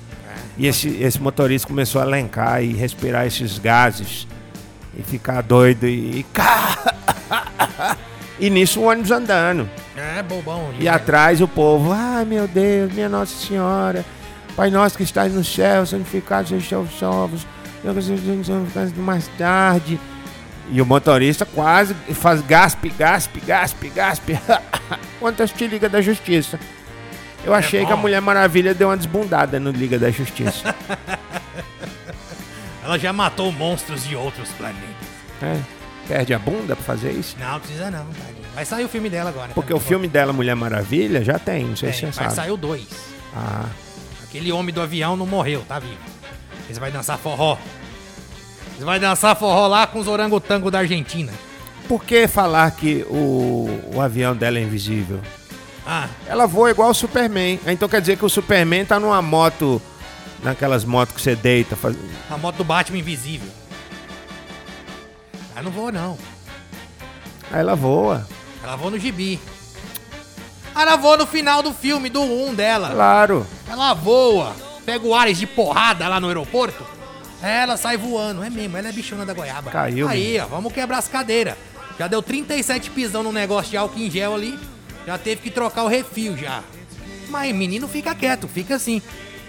E 0.58 0.66
esse, 0.66 0.90
esse 1.02 1.22
motorista 1.22 1.68
começou 1.68 2.02
a 2.02 2.06
elencar 2.06 2.64
e 2.64 2.74
respirar 2.74 3.26
esses 3.28 3.60
gases. 3.60 4.28
E 4.98 5.04
ficar 5.04 5.42
doido 5.42 5.86
e. 5.86 6.26
E 8.40 8.50
nisso 8.50 8.80
o 8.80 8.86
ônibus 8.86 9.12
andando. 9.12 9.70
É, 9.96 10.24
bobão. 10.24 10.72
E 10.80 10.88
atrás 10.88 11.42
o 11.42 11.48
povo, 11.48 11.92
ai 11.92 12.26
meu 12.26 12.48
Deus, 12.48 12.92
minha 12.94 13.08
Nossa 13.08 13.36
Senhora, 13.36 14.04
Pai 14.58 14.72
nosso 14.72 14.98
que 14.98 15.04
estás 15.04 15.32
no 15.36 15.44
céu, 15.44 15.86
santificado 15.86 16.48
seja 16.48 16.80
os 16.80 17.04
ovos, 17.04 17.46
mais 19.00 19.28
tarde. 19.38 20.00
E 20.70 20.82
o 20.82 20.86
motorista 20.86 21.46
quase 21.46 21.94
faz 22.14 22.42
gaspe, 22.42 22.90
gaspe, 22.90 23.40
gaspe, 23.40 23.90
gaspe. 23.90 24.40
Quantas 25.20 25.52
te 25.52 25.68
Liga 25.68 25.88
da 25.88 26.02
Justiça? 26.02 26.60
Eu 27.44 27.54
achei 27.54 27.86
que 27.86 27.92
a. 27.92 27.96
Mulher 27.96 28.22
Maravilha 28.22 28.74
deu 28.74 28.90
uma 28.90 28.98
desbundada 28.98 29.60
no 29.60 29.72
Liga 29.72 29.98
da 29.98 30.12
Justiça. 30.12 30.76
Ela 32.84 32.98
já 32.98 33.12
matou 33.12 33.52
monstros 33.52 34.06
de 34.06 34.16
outros 34.16 34.50
planetas. 34.52 34.88
É, 35.42 35.60
perde 36.08 36.34
a 36.34 36.40
bunda 36.40 36.76
pra 36.76 36.86
fazer 36.86 37.12
isso? 37.12 37.36
Não, 37.40 37.54
não 37.54 37.60
precisa 37.60 37.92
não. 37.92 38.06
Vai 38.56 38.66
sair 38.66 38.86
o 38.86 38.90
filme 38.90 39.10
dela 39.10 39.30
agora. 39.30 39.52
Porque 39.54 39.72
tá? 39.72 39.78
o 39.78 39.80
filme 39.80 40.08
dela, 40.08 40.34
Mulher 40.34 40.56
Maravilha, 40.56 41.24
já 41.24 41.38
tem, 41.38 41.66
não 41.66 41.76
sei 41.76 41.94
se 41.94 42.02
Tem, 42.02 42.12
você 42.12 42.24
sabe. 42.24 42.34
sair 42.34 42.52
o 42.52 42.58
2. 42.58 42.84
Ah, 43.36 43.66
Aquele 44.24 44.52
homem 44.52 44.74
do 44.74 44.82
avião 44.82 45.16
não 45.16 45.26
morreu, 45.26 45.64
tá 45.68 45.80
vivo. 45.80 45.98
Eles 46.66 46.78
vai 46.78 46.92
dançar 46.92 47.18
forró. 47.18 47.58
Eles 48.78 48.86
vai 48.86 49.00
dançar 49.00 49.36
forró 49.36 49.68
lá 49.68 49.86
com 49.88 50.00
os 50.00 50.08
orangotangos 50.08 50.72
da 50.72 50.80
Argentina. 50.80 51.34
por 51.88 52.04
que 52.04 52.28
falar 52.28 52.72
que 52.72 53.06
o, 53.10 53.68
o 53.94 54.02
avião 54.02 54.36
dela 54.36 54.58
é 54.60 54.62
invisível? 54.62 55.20
Ah, 55.86 56.08
Ela 56.28 56.46
voa 56.46 56.70
igual 56.70 56.90
o 56.90 56.94
Superman. 56.94 57.60
Então 57.66 57.88
quer 57.90 58.02
dizer 58.02 58.18
que 58.18 58.26
o 58.26 58.30
Superman 58.30 58.86
tá 58.86 59.00
numa 59.00 59.22
moto, 59.22 59.82
naquelas 60.44 60.84
motos 60.86 61.16
que 61.16 61.22
você 61.22 61.36
deita. 61.36 61.76
Faz... 61.76 61.96
a 62.30 62.38
moto 62.38 62.58
do 62.58 62.64
Batman 62.64 63.00
invisível. 63.00 63.50
Ela 65.54 65.64
não 65.64 65.72
voa 65.72 65.92
não. 65.92 66.18
Aí 67.52 67.60
ela 67.62 67.76
voa. 67.76 68.28
Ela 68.64 68.76
voa 68.76 68.92
no 68.92 69.00
gibi. 69.00 69.40
Ela 70.76 70.96
voa 70.98 71.18
no 71.18 71.26
final 71.26 71.64
do 71.64 71.74
filme, 71.74 72.10
do 72.10 72.22
1 72.22 72.54
dela. 72.54 72.92
Claro. 72.92 73.48
Ela 73.68 73.94
voa. 73.94 74.54
Pega 74.86 75.06
o 75.08 75.16
Ares 75.16 75.38
de 75.40 75.48
porrada 75.48 76.08
lá 76.08 76.20
no 76.20 76.28
aeroporto. 76.28 76.86
Ela 77.42 77.78
sai 77.78 77.98
voando. 77.98 78.44
É 78.44 78.50
mesmo, 78.50 78.78
ela 78.78 78.90
é 78.90 78.92
bichona 78.92 79.26
da 79.26 79.34
goiaba. 79.34 79.72
Caiu, 79.72 80.08
Aí, 80.08 80.40
ó, 80.40 80.46
vamos 80.46 80.74
quebrar 80.74 80.98
as 80.98 81.08
cadeiras. 81.08 81.56
Já 81.98 82.08
deu 82.08 82.22
37 82.22 82.92
pisão 82.92 83.24
no 83.24 83.32
negócio 83.32 83.72
de 83.72 83.78
álcool 83.78 84.00
em 84.00 84.10
gel 84.10 84.36
ali. 84.36 84.58
Já 85.06 85.18
teve 85.18 85.42
que 85.42 85.50
trocar 85.50 85.84
o 85.84 85.88
refil 85.88 86.38
já. 86.38 86.64
Mas 87.30 87.54
menino 87.56 87.88
fica 87.88 88.14
quieto, 88.14 88.48
fica 88.48 88.76
assim. 88.76 89.02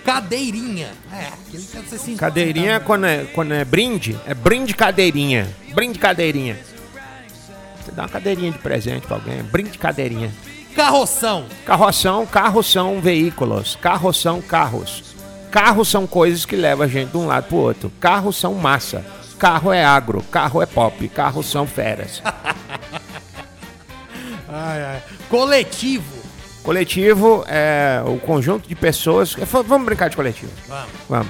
Cadeirinha. 0.04 0.90
É, 1.12 1.26
aquele 1.26 1.64
que 1.64 1.76
você 1.76 1.98
se 1.98 2.14
Cadeirinha 2.14 2.80
quando 2.80 3.04
é, 3.06 3.24
quando 3.26 3.52
é 3.52 3.64
brinde, 3.64 4.18
é 4.26 4.32
brinde 4.34 4.74
cadeirinha. 4.74 5.48
Brinde 5.74 5.98
cadeirinha. 5.98 6.58
Você 7.84 7.90
dá 7.92 8.02
uma 8.02 8.08
cadeirinha 8.08 8.52
de 8.52 8.58
presente 8.58 9.06
pra 9.06 9.16
alguém. 9.16 9.42
Brinde 9.42 9.76
cadeirinha. 9.76 10.32
Carroção. 10.74 11.46
Carroção, 11.66 12.24
carros 12.24 12.70
são 12.70 13.00
veículos. 13.00 13.76
Carros 13.76 14.20
são 14.20 14.40
carros. 14.40 15.02
Carros 15.50 15.88
são 15.88 16.06
coisas 16.06 16.44
que 16.44 16.54
levam 16.56 16.84
a 16.84 16.88
gente 16.88 17.10
de 17.10 17.16
um 17.16 17.26
lado 17.26 17.44
pro 17.48 17.56
outro. 17.56 17.90
Carros 18.00 18.36
são 18.36 18.54
massa. 18.54 19.04
Carro 19.38 19.72
é 19.72 19.84
agro. 19.84 20.22
Carro 20.30 20.60
é 20.62 20.66
pop. 20.66 21.08
Carros 21.08 21.46
são 21.46 21.66
feras. 21.66 22.22
Ai, 24.50 24.82
ai. 24.82 25.02
Coletivo. 25.28 26.16
Coletivo 26.62 27.44
é 27.46 28.02
o 28.06 28.18
conjunto 28.18 28.66
de 28.68 28.74
pessoas. 28.74 29.34
v- 29.34 29.62
Vamos 29.62 29.84
brincar 29.86 30.08
de 30.08 30.16
coletivo. 30.16 30.50
Vamos. 30.66 30.90
Vamos. 31.08 31.28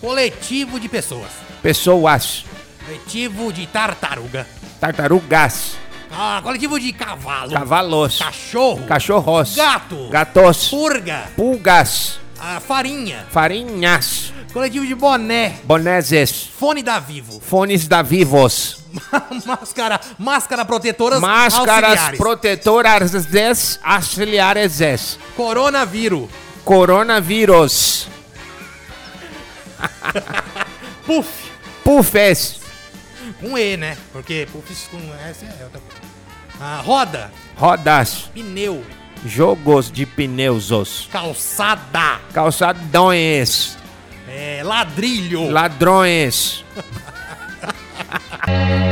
Coletivo 0.00 0.78
de 0.80 0.88
pessoas. 0.88 1.30
Pessoas. 1.62 2.44
Coletivo 2.84 3.52
de 3.52 3.66
tartaruga. 3.66 4.46
Tartarugas. 4.80 5.76
Ah, 6.10 6.40
coletivo 6.42 6.78
de 6.78 6.92
cavalo. 6.92 7.52
Cavalos. 7.52 8.18
Cachorro. 8.18 8.84
Cachorros. 8.86 9.54
Gato. 9.56 10.08
Gatos. 10.10 10.68
Purga. 10.68 11.24
Pulgas. 11.36 12.20
Ah, 12.44 12.58
farinha. 12.58 13.24
Farinhas. 13.30 14.32
Coletivo 14.52 14.84
de 14.84 14.96
boné. 14.96 15.60
Boneses. 15.62 16.48
Fone 16.58 16.82
da 16.82 16.98
Vivo. 16.98 17.38
Fones 17.40 17.86
da 17.86 18.02
Vivos. 18.02 18.82
máscara, 19.46 20.00
máscara 20.18 20.64
protetoras 20.64 21.20
Máscaras 21.20 21.84
auxiliares. 21.84 22.18
protetoras 22.18 23.78
auxiliares. 23.84 25.18
Coronavírus. 25.36 26.28
Coronavírus. 26.64 28.08
Puff. 31.06 31.28
Pufes. 31.84 32.60
Com 33.40 33.56
E, 33.56 33.76
né? 33.76 33.96
Porque 34.12 34.48
puff 34.52 34.88
com 34.90 34.98
S 35.28 35.44
é 35.44 35.64
outra 35.64 35.80
coisa. 35.80 36.02
Ah, 36.60 36.80
roda. 36.84 37.32
Rodas. 37.56 38.30
Pneu. 38.34 38.84
Jogos 39.24 39.90
de 39.90 40.04
pneusos. 40.04 41.08
Calçada. 41.12 42.20
Calçadões. 42.32 43.78
É, 44.28 44.62
ladrilho. 44.64 45.50
Ladrões. 45.50 46.64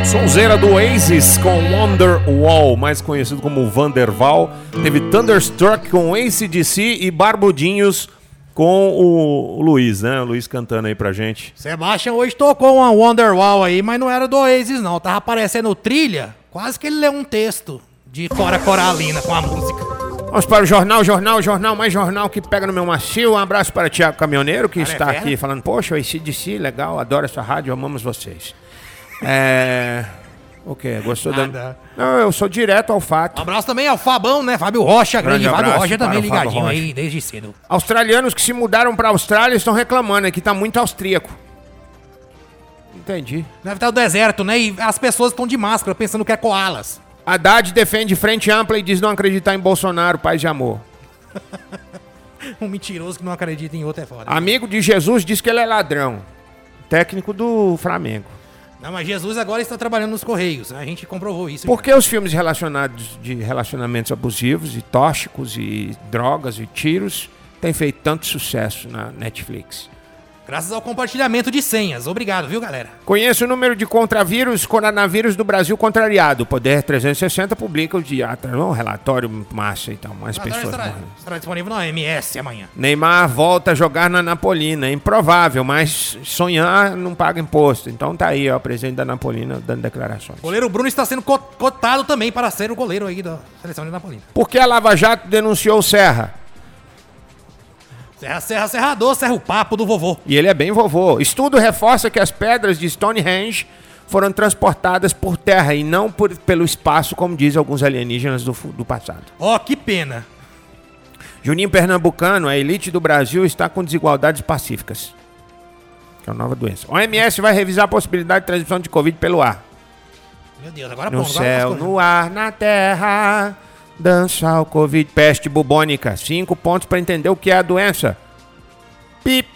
Sonzeira 0.04 0.56
do 0.56 0.72
Oasis 0.72 1.36
com 1.38 1.72
Wonderwall, 1.72 2.76
mais 2.76 3.00
conhecido 3.00 3.40
como 3.40 3.68
Vanderval. 3.68 4.50
Teve 4.82 5.00
Thunderstruck 5.10 5.88
com 5.88 6.14
ACDC 6.14 6.98
e 7.00 7.10
Barbudinhos 7.10 8.08
com 8.54 8.88
o, 8.90 9.58
o 9.58 9.62
Luiz, 9.62 10.02
né? 10.02 10.20
O 10.20 10.24
Luiz 10.24 10.46
cantando 10.46 10.88
aí 10.88 10.94
pra 10.94 11.12
gente. 11.12 11.52
Sebastian 11.56 12.12
hoje 12.12 12.34
tocou 12.34 12.76
uma 12.76 12.90
Wonderwall 12.90 13.64
aí, 13.64 13.82
mas 13.82 13.98
não 13.98 14.10
era 14.10 14.26
do 14.26 14.36
Oasis 14.36 14.80
não. 14.80 15.00
Tava 15.00 15.18
aparecendo 15.18 15.74
trilha. 15.74 16.34
Quase 16.50 16.78
que 16.78 16.86
ele 16.86 16.96
leu 16.96 17.12
um 17.12 17.24
texto 17.24 17.80
de 18.06 18.28
Cora 18.28 18.58
Coralina 18.58 19.22
com 19.22 19.34
a 19.34 19.40
música. 19.40 19.79
Vamos 20.30 20.46
para 20.46 20.62
o 20.62 20.66
jornal, 20.66 21.02
jornal, 21.02 21.42
jornal, 21.42 21.74
mais 21.74 21.92
jornal 21.92 22.30
que 22.30 22.40
pega 22.40 22.64
no 22.66 22.72
meu 22.72 22.86
macio. 22.86 23.32
Um 23.32 23.36
abraço 23.36 23.72
para 23.72 23.88
o 23.88 23.90
Tiago 23.90 24.16
Caminhoneiro, 24.16 24.68
que 24.68 24.78
Cara, 24.78 24.90
é 24.90 24.92
está 24.92 25.06
fera. 25.06 25.18
aqui 25.18 25.36
falando, 25.36 25.60
poxa, 25.62 25.94
o 25.94 25.98
ACDC, 25.98 26.56
legal, 26.56 27.00
adoro 27.00 27.24
essa 27.24 27.42
rádio, 27.42 27.72
amamos 27.72 28.00
vocês. 28.02 28.54
É... 29.22 30.04
O 30.64 30.76
quê? 30.76 31.00
Gostou 31.04 31.32
da... 31.32 31.46
Nada. 31.48 31.78
Não, 31.96 32.18
eu 32.18 32.30
sou 32.30 32.48
direto 32.48 32.90
ao 32.90 32.98
Um 32.98 33.00
fato. 33.00 33.42
abraço 33.42 33.66
também 33.66 33.88
ao 33.88 33.98
Fabão, 33.98 34.42
né? 34.42 34.56
Fábio 34.56 34.82
Rocha, 34.82 35.20
grande, 35.20 35.44
Grande 35.44 35.56
Fábio 35.56 35.78
Rocha 35.80 35.98
também 35.98 36.18
o 36.18 36.20
ligadinho 36.22 36.60
Rocha. 36.62 36.72
aí 36.72 36.92
desde 36.92 37.20
cedo. 37.20 37.54
Australianos 37.68 38.32
que 38.32 38.42
se 38.42 38.52
mudaram 38.52 38.94
para 38.94 39.08
a 39.08 39.10
Austrália 39.10 39.56
estão 39.56 39.72
reclamando 39.74 40.28
aqui, 40.28 40.40
tá 40.40 40.54
muito 40.54 40.78
austríaco. 40.78 41.30
Entendi. 42.94 43.44
Deve 43.64 43.76
estar 43.76 43.86
no 43.86 43.92
deserto, 43.92 44.44
né? 44.44 44.58
E 44.58 44.76
as 44.78 44.98
pessoas 44.98 45.32
estão 45.32 45.46
de 45.46 45.56
máscara 45.56 45.94
pensando 45.94 46.24
que 46.24 46.30
é 46.32 46.36
koalas. 46.36 47.00
Haddad 47.24 47.72
defende 47.72 48.16
frente 48.16 48.50
ampla 48.50 48.78
e 48.78 48.82
diz 48.82 49.00
não 49.00 49.10
acreditar 49.10 49.54
em 49.54 49.58
Bolsonaro, 49.58 50.18
paz 50.18 50.40
de 50.40 50.46
amor. 50.46 50.80
Um 52.60 52.68
mentiroso 52.68 53.18
que 53.18 53.24
não 53.24 53.32
acredita 53.32 53.76
em 53.76 53.84
outro 53.84 54.02
é 54.02 54.06
foda. 54.06 54.24
Amigo 54.26 54.66
de 54.66 54.80
Jesus 54.80 55.24
diz 55.24 55.40
que 55.40 55.50
ele 55.50 55.60
é 55.60 55.66
ladrão. 55.66 56.22
Técnico 56.88 57.32
do 57.32 57.76
Flamengo. 57.76 58.24
Não, 58.80 58.90
mas 58.90 59.06
Jesus 59.06 59.36
agora 59.36 59.60
está 59.60 59.76
trabalhando 59.76 60.12
nos 60.12 60.24
Correios. 60.24 60.72
A 60.72 60.84
gente 60.84 61.06
comprovou 61.06 61.50
isso. 61.50 61.66
Por 61.66 61.82
que 61.82 61.92
os 61.92 62.06
filmes 62.06 62.32
relacionados 62.32 63.18
de 63.22 63.34
relacionamentos 63.34 64.10
abusivos 64.10 64.74
e 64.74 64.80
tóxicos 64.80 65.56
e 65.56 65.96
drogas 66.10 66.58
e 66.58 66.66
tiros 66.66 67.28
têm 67.60 67.74
feito 67.74 68.00
tanto 68.02 68.26
sucesso 68.26 68.88
na 68.88 69.10
Netflix? 69.10 69.90
Graças 70.50 70.72
ao 70.72 70.82
compartilhamento 70.82 71.48
de 71.48 71.62
senhas. 71.62 72.08
Obrigado, 72.08 72.48
viu, 72.48 72.60
galera? 72.60 72.88
Conheço 73.04 73.44
o 73.44 73.46
número 73.46 73.76
de 73.76 73.86
contravírus, 73.86 74.66
coronavírus 74.66 75.36
do 75.36 75.44
Brasil 75.44 75.76
contrariado. 75.78 76.44
Poder 76.44 76.82
360 76.82 77.54
publica 77.54 77.96
o 77.96 78.02
dia, 78.02 78.36
um 78.52 78.72
relatório 78.72 79.46
massa 79.52 79.92
e 79.92 79.96
tal, 79.96 80.12
mais 80.12 80.38
pessoas 80.38 80.64
estará, 80.64 80.92
estará 81.16 81.38
disponível 81.38 81.72
na 81.72 81.76
OMS 81.78 82.36
amanhã. 82.36 82.66
Neymar 82.74 83.28
volta 83.28 83.70
a 83.70 83.74
jogar 83.76 84.10
na 84.10 84.24
Napolina. 84.24 84.88
É 84.88 84.92
improvável, 84.92 85.62
mas 85.62 86.18
sonhar 86.24 86.96
não 86.96 87.14
paga 87.14 87.38
imposto. 87.40 87.88
Então 87.88 88.16
tá 88.16 88.26
aí, 88.26 88.50
ó, 88.50 88.56
o 88.56 88.60
presidente 88.60 88.96
da 88.96 89.04
Napolina 89.04 89.62
dando 89.64 89.82
declarações. 89.82 90.40
O 90.40 90.42
goleiro 90.42 90.68
Bruno 90.68 90.88
está 90.88 91.04
sendo 91.04 91.22
co- 91.22 91.38
cotado 91.38 92.02
também 92.02 92.32
para 92.32 92.50
ser 92.50 92.72
o 92.72 92.74
goleiro 92.74 93.06
aí 93.06 93.22
da 93.22 93.38
seleção 93.62 93.84
de 93.84 93.92
Napolina. 93.92 94.22
Por 94.34 94.48
que 94.48 94.58
a 94.58 94.66
Lava 94.66 94.96
Jato 94.96 95.28
denunciou 95.28 95.78
o 95.78 95.82
Serra? 95.82 96.39
Serra, 98.20 98.40
Serra, 98.40 98.68
Serrador, 98.68 99.14
Serra 99.16 99.32
o 99.32 99.40
Papo 99.40 99.76
do 99.76 99.86
vovô. 99.86 100.16
E 100.26 100.36
ele 100.36 100.46
é 100.48 100.54
bem 100.54 100.70
vovô. 100.70 101.18
Estudo 101.20 101.56
reforça 101.58 102.10
que 102.10 102.20
as 102.20 102.30
pedras 102.30 102.78
de 102.78 102.88
Stonehenge 102.88 103.66
foram 104.06 104.30
transportadas 104.30 105.12
por 105.12 105.36
terra 105.38 105.74
e 105.74 105.82
não 105.82 106.10
por- 106.12 106.36
pelo 106.38 106.64
espaço, 106.64 107.16
como 107.16 107.34
dizem 107.36 107.58
alguns 107.58 107.82
alienígenas 107.82 108.44
do, 108.44 108.52
do 108.76 108.84
passado. 108.84 109.22
Ó, 109.38 109.58
que 109.58 109.74
pena. 109.74 110.26
Juninho 111.42 111.70
Pernambucano, 111.70 112.46
a 112.46 112.56
elite 112.58 112.90
do 112.90 113.00
Brasil 113.00 113.44
está 113.46 113.68
com 113.68 113.82
desigualdades 113.82 114.42
pacíficas. 114.42 115.14
Que 116.22 116.28
é 116.28 116.32
uma 116.32 116.42
nova 116.44 116.54
doença. 116.54 116.86
OMS 116.90 117.40
vai 117.40 117.54
revisar 117.54 117.86
a 117.86 117.88
possibilidade 117.88 118.42
de 118.42 118.46
transmissão 118.48 118.78
de 118.78 118.90
Covid 118.90 119.16
pelo 119.16 119.40
ar. 119.40 119.64
Meu 120.62 120.70
Deus, 120.72 120.92
agora 120.92 121.08
No 121.08 121.22
pronto, 121.24 121.38
agora 121.38 121.58
céu, 121.58 121.74
no 121.74 121.98
ar, 121.98 122.28
na 122.28 122.52
terra, 122.52 123.56
dança 124.00 124.60
o 124.60 124.64
Covid. 124.64 125.10
Peste 125.12 125.48
bubônica. 125.48 126.16
Cinco 126.16 126.56
pontos 126.56 126.86
para 126.86 126.98
entender 126.98 127.28
o 127.28 127.36
que 127.36 127.50
é 127.50 127.56
a 127.56 127.62
doença. 127.62 128.16
Pip, 129.22 129.48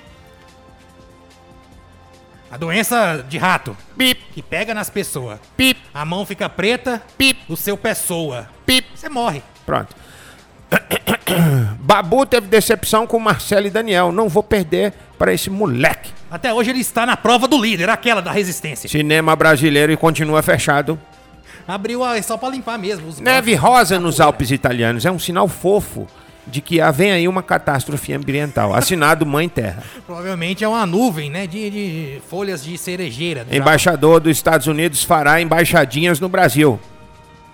A 2.50 2.56
doença 2.56 3.24
de 3.28 3.36
rato, 3.36 3.76
pip, 3.98 4.22
que 4.32 4.40
pega 4.40 4.72
nas 4.72 4.88
pessoas. 4.88 5.40
pip, 5.56 5.80
A 5.92 6.04
mão 6.04 6.24
fica 6.24 6.48
preta, 6.48 7.02
pip, 7.18 7.40
o 7.48 7.56
seu 7.56 7.76
pé 7.76 7.94
soa. 7.94 8.48
pip. 8.64 8.86
Você 8.94 9.08
morre. 9.08 9.42
Pronto. 9.66 9.96
Babu 11.80 12.24
teve 12.26 12.46
decepção 12.46 13.08
com 13.08 13.18
Marcelo 13.18 13.66
e 13.66 13.70
Daniel. 13.70 14.12
Não 14.12 14.28
vou 14.28 14.42
perder 14.42 14.92
para 15.18 15.32
esse 15.32 15.50
moleque. 15.50 16.12
Até 16.30 16.52
hoje 16.52 16.70
ele 16.70 16.80
está 16.80 17.04
na 17.04 17.16
prova 17.16 17.48
do 17.48 17.60
líder, 17.60 17.90
aquela 17.90 18.20
da 18.22 18.30
resistência. 18.30 18.88
Cinema 18.88 19.34
brasileiro 19.34 19.90
e 19.90 19.96
continua 19.96 20.42
fechado. 20.42 20.96
Abriu 21.66 22.04
a, 22.04 22.20
só 22.22 22.36
pra 22.36 22.48
limpar 22.50 22.78
mesmo. 22.78 23.08
Neve 23.20 23.54
rosa 23.54 23.98
nos 23.98 24.20
Alpes 24.20 24.50
italianos 24.50 25.06
é 25.06 25.10
um 25.10 25.18
sinal 25.18 25.48
fofo 25.48 26.06
de 26.46 26.60
que 26.60 26.78
vem 26.92 27.10
aí 27.12 27.26
uma 27.26 27.42
catástrofe 27.42 28.12
ambiental. 28.12 28.74
Assinado 28.74 29.24
Mãe 29.24 29.48
Terra. 29.48 29.82
Provavelmente 30.06 30.62
é 30.62 30.68
uma 30.68 30.84
nuvem, 30.84 31.30
né? 31.30 31.46
De, 31.46 31.70
de 31.70 32.22
folhas 32.28 32.62
de 32.62 32.76
cerejeira. 32.76 33.44
do 33.44 33.54
Embaixador 33.54 34.20
dos 34.20 34.36
Estados 34.36 34.66
Unidos 34.66 35.02
fará 35.02 35.40
embaixadinhas 35.40 36.20
no 36.20 36.28
Brasil. 36.28 36.78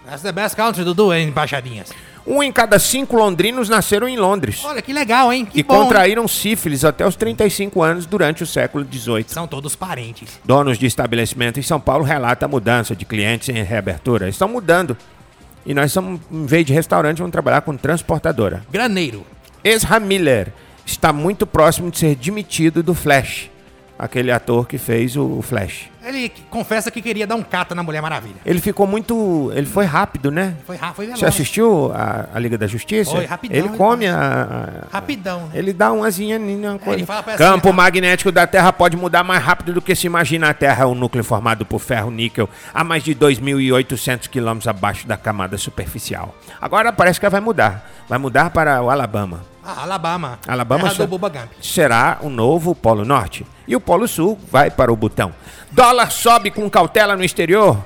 That's 0.05 0.23
the 0.23 0.33
best 0.33 0.57
country, 0.57 0.83
Dudu, 0.83 1.15
hein, 1.15 1.29
embaixadinhas. 1.29 1.91
Um 2.31 2.43
em 2.45 2.53
cada 2.53 2.79
cinco 2.79 3.17
londrinos 3.17 3.69
nasceram 3.69 4.09
em 4.09 4.17
Londres. 4.17 4.63
Olha 4.65 4.81
que 4.81 4.93
legal, 4.93 5.33
hein? 5.33 5.45
Que 5.45 5.59
E 5.59 5.63
bom. 5.65 5.75
hein? 5.75 5.81
contraíram 5.83 6.29
sífilis 6.29 6.85
até 6.85 7.05
os 7.05 7.17
35 7.17 7.83
anos 7.83 8.07
durante 8.07 8.45
o 8.45 8.47
século 8.47 8.87
XVIII. 8.89 9.25
São 9.27 9.49
todos 9.49 9.75
parentes. 9.75 10.39
Donos 10.45 10.79
de 10.79 10.87
estabelecimento 10.87 11.59
em 11.59 11.63
São 11.63 11.81
Paulo 11.81 12.05
relatam 12.05 12.47
a 12.47 12.51
mudança 12.51 12.95
de 12.95 13.05
clientes 13.05 13.49
em 13.49 13.61
reabertura. 13.65 14.29
Estão 14.29 14.47
mudando. 14.47 14.97
E 15.67 15.75
nós 15.75 15.87
estamos, 15.87 16.21
em 16.31 16.47
vez 16.47 16.65
de 16.65 16.73
restaurante, 16.73 17.19
vamos 17.19 17.33
trabalhar 17.33 17.63
com 17.63 17.77
transportadora. 17.77 18.63
Graneiro. 18.71 19.27
Ezra 19.65 19.99
Miller 19.99 20.53
está 20.87 21.13
muito 21.13 21.47
próximo 21.47 21.91
de 21.91 21.99
ser 21.99 22.15
demitido 22.15 22.81
do 22.83 22.95
Flash. 22.95 23.51
Aquele 24.03 24.33
ator 24.33 24.67
que 24.67 24.79
fez 24.79 25.15
o 25.15 25.43
Flash. 25.43 25.91
Ele 26.03 26.33
confessa 26.49 26.91
que 26.91 27.03
queria 27.03 27.27
dar 27.27 27.35
um 27.35 27.43
cata 27.43 27.75
na 27.75 27.83
Mulher 27.83 28.01
Maravilha. 28.01 28.37
Ele 28.47 28.59
ficou 28.59 28.87
muito. 28.87 29.53
Ele 29.55 29.67
foi 29.67 29.85
rápido, 29.85 30.31
né? 30.31 30.57
Foi, 30.67 30.79
veloz. 30.79 31.19
Você 31.19 31.27
assistiu 31.27 31.93
a, 31.95 32.25
a 32.33 32.39
Liga 32.39 32.57
da 32.57 32.67
Justiça? 32.67 33.11
Foi, 33.11 33.27
rapidão, 33.27 33.59
Ele 33.59 33.69
ele 33.69 33.77
come 33.77 34.07
a, 34.07 34.17
a- 34.19 34.87
Rapidão, 34.91 35.41
né? 35.49 35.51
Ele 35.53 35.75
dá 35.75 35.93
uma 35.93 36.11
coisa. 36.11 36.93
ele 36.93 37.05
fala 37.05 37.23
pra 37.23 37.37
Campo 37.37 37.69
assim, 37.69 37.77
magnético 37.77 38.33
da 38.33 38.47
Terra 38.47 38.73
pode 38.73 38.97
mudar 38.97 39.23
mais 39.23 39.43
rápido 39.43 39.75
do 39.75 39.83
que 39.83 39.95
se 39.95 40.07
imagina. 40.07 40.49
A 40.49 40.55
Terra 40.55 40.85
é 40.85 40.87
um 40.87 40.95
núcleo 40.95 41.23
formado 41.23 41.67
por 41.67 41.79
ferro 41.79 42.11
níquel 42.11 42.49
a 42.73 42.83
mais 42.83 43.05
de 43.05 43.15
2.800 43.15 44.29
quilômetros 44.29 44.67
abaixo 44.69 45.07
da 45.07 45.19
camada 45.19 45.59
superficial. 45.59 46.35
Agora 46.59 46.91
parece 46.91 47.21
que 47.21 47.29
vai 47.29 47.41
mudar. 47.43 47.87
Vai 48.09 48.19
mudar 48.19 48.49
para 48.49 48.81
o 48.83 48.89
Alabama. 48.89 49.50
Ah, 49.65 49.83
Alabama. 49.83 50.39
Alabama 50.49 50.89
Gump. 50.95 51.53
será 51.61 52.19
o 52.23 52.29
novo 52.31 52.75
Polo 52.75 53.05
Norte. 53.05 53.47
E 53.69 53.77
o 53.77 53.81
Polo 53.81 54.09
Sul 54.09 54.39
vai 54.51 54.71
para 54.71 54.93
o 54.93 54.97
Butão. 54.97 55.33
Dólar 55.71 56.11
sobe 56.11 56.51
com 56.51 56.69
cautela 56.71 57.15
no 57.17 57.23
exterior. 57.23 57.79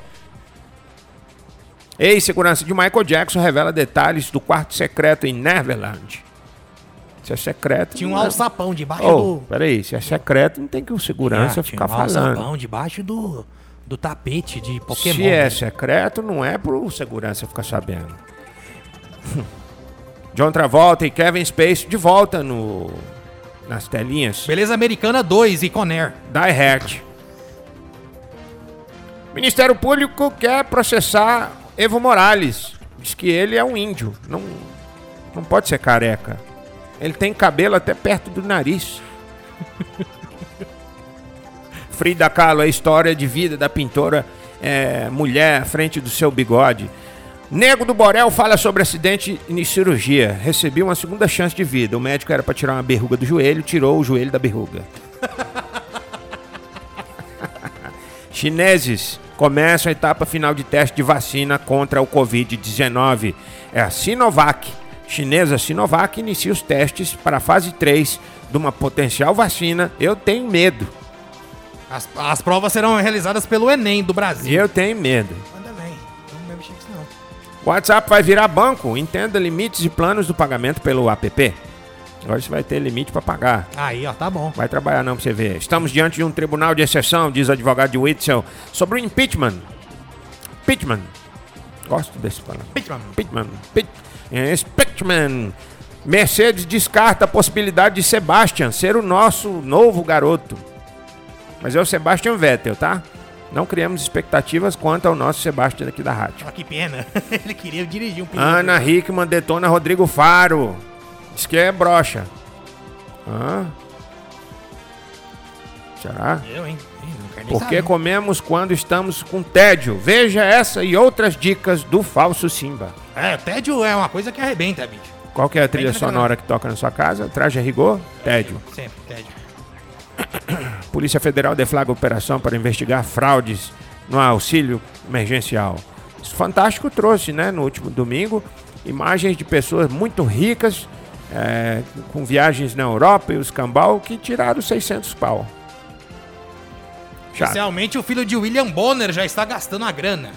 Ex-segurança 1.99 2.65
de 2.65 2.73
Michael 2.73 3.05
Jackson 3.05 3.41
revela 3.41 3.73
detalhes 3.73 4.31
do 4.31 4.41
quarto 4.41 4.75
secreto 4.75 5.27
em 5.27 5.33
Neverland. 5.33 6.25
Se 7.23 7.33
é 7.33 7.37
secreto. 7.37 7.97
Tinha 7.97 8.09
um 8.09 8.13
não 8.15 8.23
é- 8.23 8.25
alçapão 8.27 8.75
debaixo 8.75 9.05
Oh, 9.07 9.35
do. 9.37 9.41
peraí, 9.49 9.83
se 9.83 9.95
é 9.97 10.01
secreto, 10.01 10.61
não 10.61 10.69
tem 10.69 10.85
que 10.85 10.93
o 10.93 10.99
segurança 10.99 11.55
tinha 11.55 11.65
ficar 11.65 11.87
um 11.87 11.89
falando. 11.89 12.17
alçapão 12.29 12.57
debaixo 12.57 13.03
do, 13.03 13.47
do 13.87 13.97
tapete 13.97 14.61
de 14.61 14.79
Pokémon. 14.81 15.15
Se 15.17 15.27
é 15.27 15.45
né? 15.45 15.51
secreto, 15.51 16.23
não 16.23 16.45
é 16.45 16.59
pro 16.59 16.91
segurança 16.91 17.47
ficar 17.47 17.63
sabendo. 17.63 18.15
John 20.35 20.51
Travolta 20.51 21.07
e 21.07 21.11
Kevin 21.11 21.45
Space 21.45 21.87
de 21.87 21.97
volta 21.97 22.43
no 22.43 22.91
nas 23.69 23.89
telinhas. 23.89 24.45
Beleza 24.47 24.75
Americana 24.75 25.23
2 25.23 25.63
e 25.63 25.71
Conair. 25.71 26.13
Die 26.33 26.53
Hard. 26.53 27.01
Ministério 29.35 29.75
Público 29.75 30.31
quer 30.33 30.65
processar 30.65 31.51
Evo 31.77 31.99
Morales. 31.99 32.75
Diz 32.99 33.15
que 33.15 33.29
ele 33.29 33.57
é 33.57 33.65
um 33.65 33.77
índio. 33.77 34.15
Não, 34.29 34.43
não 35.35 35.43
pode 35.43 35.69
ser 35.69 35.79
careca. 35.79 36.39
Ele 37.01 37.15
tem 37.15 37.33
cabelo 37.33 37.75
até 37.75 37.95
perto 37.95 38.31
do 38.31 38.43
nariz. 38.43 39.01
Frida 41.91 42.29
Kahlo, 42.29 42.61
a 42.61 42.67
história 42.67 43.15
de 43.15 43.27
vida 43.27 43.57
da 43.57 43.69
pintora 43.69 44.27
é, 44.61 45.09
mulher 45.11 45.63
à 45.63 45.65
frente 45.65 46.01
do 46.01 46.09
seu 46.09 46.31
bigode. 46.31 46.91
Nego 47.55 47.85
do 47.85 47.95
Borel 47.95 48.33
fala 48.33 48.57
sobre 48.57 48.83
acidente 48.83 49.41
em 49.49 49.63
cirurgia. 49.63 50.37
Recebi 50.43 50.83
uma 50.83 50.97
segunda 50.97 51.29
chance 51.29 51.55
de 51.55 51.63
vida. 51.63 51.97
O 51.97 52.01
médico 52.01 52.33
era 52.33 52.43
para 52.43 52.53
tirar 52.53 52.73
uma 52.73 52.83
berruga 52.83 53.17
do 53.17 53.25
joelho, 53.25 53.63
tirou 53.63 53.97
o 53.97 54.03
joelho 54.03 54.33
da 54.33 54.41
berruga. 54.41 54.83
Chineses 58.33 59.21
começam 59.37 59.89
a 59.89 59.93
etapa 59.93 60.27
final 60.27 60.53
de 60.53 60.65
teste 60.65 60.97
de 60.97 61.03
vacina 61.05 61.57
contra 61.57 62.03
o 62.03 62.07
Covid-19. 62.09 63.37
É 63.73 63.83
a 63.83 63.89
Sinovac. 63.89 64.69
Chinesa 65.07 65.57
Sinovac 65.57 66.19
inicia 66.19 66.51
os 66.51 66.61
testes 66.61 67.15
para 67.15 67.37
a 67.37 67.41
fase 67.41 67.71
3 67.71 68.19
de 68.51 68.57
uma 68.57 68.73
potencial 68.73 69.33
vacina. 69.33 69.93
Eu 70.01 70.17
tenho 70.17 70.51
medo. 70.51 70.89
As, 71.89 72.09
as 72.17 72.43
provas 72.43 72.73
serão 72.73 72.97
realizadas 72.97 73.47
pelo 73.47 73.71
Enem 73.71 74.03
do 74.03 74.13
Brasil. 74.13 74.61
Eu 74.61 74.69
tenho 74.69 75.01
medo. 75.01 75.37
O 77.65 77.71
WhatsApp 77.71 78.09
vai 78.09 78.23
virar 78.23 78.47
banco. 78.49 78.97
Entenda 78.97 79.39
limites 79.39 79.85
e 79.85 79.89
planos 79.89 80.27
do 80.27 80.35
pagamento 80.35 80.81
pelo 80.81 81.09
app. 81.11 81.55
Agora 82.25 82.41
você 82.41 82.49
vai 82.49 82.63
ter 82.63 82.79
limite 82.79 83.13
para 83.13 83.21
pagar. 83.21 83.69
Aí, 83.77 84.07
ó, 84.07 84.13
tá 84.13 84.31
bom. 84.31 84.51
Vai 84.57 84.69
trabalhar 84.69 85.03
não 85.03 85.15
pra 85.15 85.23
você 85.23 85.33
ver. 85.33 85.57
Estamos 85.57 85.91
diante 85.91 86.17
de 86.17 86.25
um 86.25 86.31
tribunal 86.31 86.75
de 86.75 86.83
exceção, 86.83 87.31
diz 87.31 87.49
o 87.49 87.53
advogado 87.53 87.91
de 87.91 87.99
Witzel, 87.99 88.45
sobre 88.73 88.99
o 89.01 89.05
impeachment. 89.05 89.55
Impeachment. 90.63 91.01
Gosto 91.87 92.19
desse 92.19 92.41
palavra. 92.41 92.67
Pitman. 92.73 93.01
Impeachment. 93.13 93.47
Impe- 93.77 93.87
é, 94.33 94.53
Impeachment. 94.55 95.53
Mercedes 96.05 96.65
descarta 96.65 97.25
a 97.27 97.29
possibilidade 97.29 97.97
de 97.97 98.03
Sebastian 98.03 98.71
ser 98.73 98.97
o 98.97 99.03
nosso 99.03 99.49
novo 99.49 100.03
garoto. 100.03 100.57
Mas 101.63 101.75
é 101.77 101.81
o 101.81 101.85
Sebastian 101.87 102.37
Vettel, 102.37 102.75
tá? 102.77 103.03
Não 103.55 103.65
criamos 103.65 104.03
expectativas 104.03 104.75
quanto 104.75 105.07
ao 105.07 105.15
nosso 105.15 105.41
Sebastian 105.41 105.87
aqui 105.89 106.03
da 106.03 106.13
rádio. 106.13 106.45
Ah, 106.47 106.51
que 106.53 106.65
pena. 106.65 107.07
Ele 107.31 107.55
queria 107.55 107.87
dirigir 107.87 108.23
um 108.25 108.27
piloto. 108.27 108.49
Ana 108.49 108.83
Hickman 108.83 109.27
detona 109.27 109.69
Rodrigo 109.69 110.07
Faro. 110.09 110.77
Diz 111.37 111.47
que 111.47 111.57
é 111.57 111.71
brocha. 111.71 112.25
Hã? 113.29 113.67
Será? 116.03 116.41
Eu, 116.53 116.67
hein? 116.67 116.77
Ih, 117.03 117.07
Não 117.07 117.29
quero 117.29 117.47
nem 117.47 117.47
Por 117.47 117.59
que 117.61 117.77
saber. 117.77 117.83
comemos 117.85 118.41
quando 118.41 118.73
estamos 118.73 119.23
com 119.23 119.43
tédio? 119.43 119.97
Veja 119.99 120.43
essa 120.45 120.83
e 120.85 120.97
outras 120.97 121.37
dicas 121.37 121.83
do 121.85 122.03
falso 122.03 122.51
Simba. 122.51 122.93
É, 123.17 123.37
tédio 123.37 123.83
é 123.85 123.95
uma 123.95 124.09
coisa 124.09 124.31
que 124.33 124.41
arrebenta, 124.41 124.87
bicho. 124.87 125.03
Qual 125.33 125.49
que 125.49 125.59
é 125.59 125.63
a 125.65 125.69
trilha 125.69 125.93
sonora 125.93 126.37
que 126.37 126.43
toca 126.45 126.69
na 126.69 126.77
sua 126.77 126.91
casa? 126.91 127.29
Traje 127.29 127.59
a 127.59 127.63
rigor? 127.63 127.99
Tédio. 128.23 128.61
Sempre, 128.73 129.01
tédio. 129.09 129.27
Polícia 130.93 131.21
Federal 131.21 131.55
deflagra 131.55 131.93
operação 131.93 132.39
para 132.39 132.57
investigar 132.57 133.05
fraudes 133.05 133.73
no 134.09 134.19
auxílio 134.21 134.81
emergencial. 135.09 135.77
Isso 136.23 136.35
Fantástico 136.35 136.91
trouxe, 136.91 137.33
né, 137.33 137.51
no 137.51 137.63
último 137.63 137.91
domingo, 137.91 138.43
imagens 138.85 139.37
de 139.37 139.45
pessoas 139.45 139.91
muito 139.91 140.23
ricas 140.23 140.89
é, 141.33 141.83
com 142.13 142.25
viagens 142.25 142.75
na 142.75 142.85
Europa 142.85 143.33
e 143.33 143.37
os 143.37 143.51
cambal 143.51 144.01
que 144.01 144.17
tiraram 144.17 144.61
600 144.61 145.15
pau. 145.15 145.47
Especialmente 147.33 147.99
o 147.99 148.03
filho 148.03 148.25
de 148.25 148.37
William 148.37 148.71
Bonner 148.71 149.13
já 149.13 149.25
está 149.25 149.45
gastando 149.45 149.85
a 149.85 149.91
grana. 149.91 150.31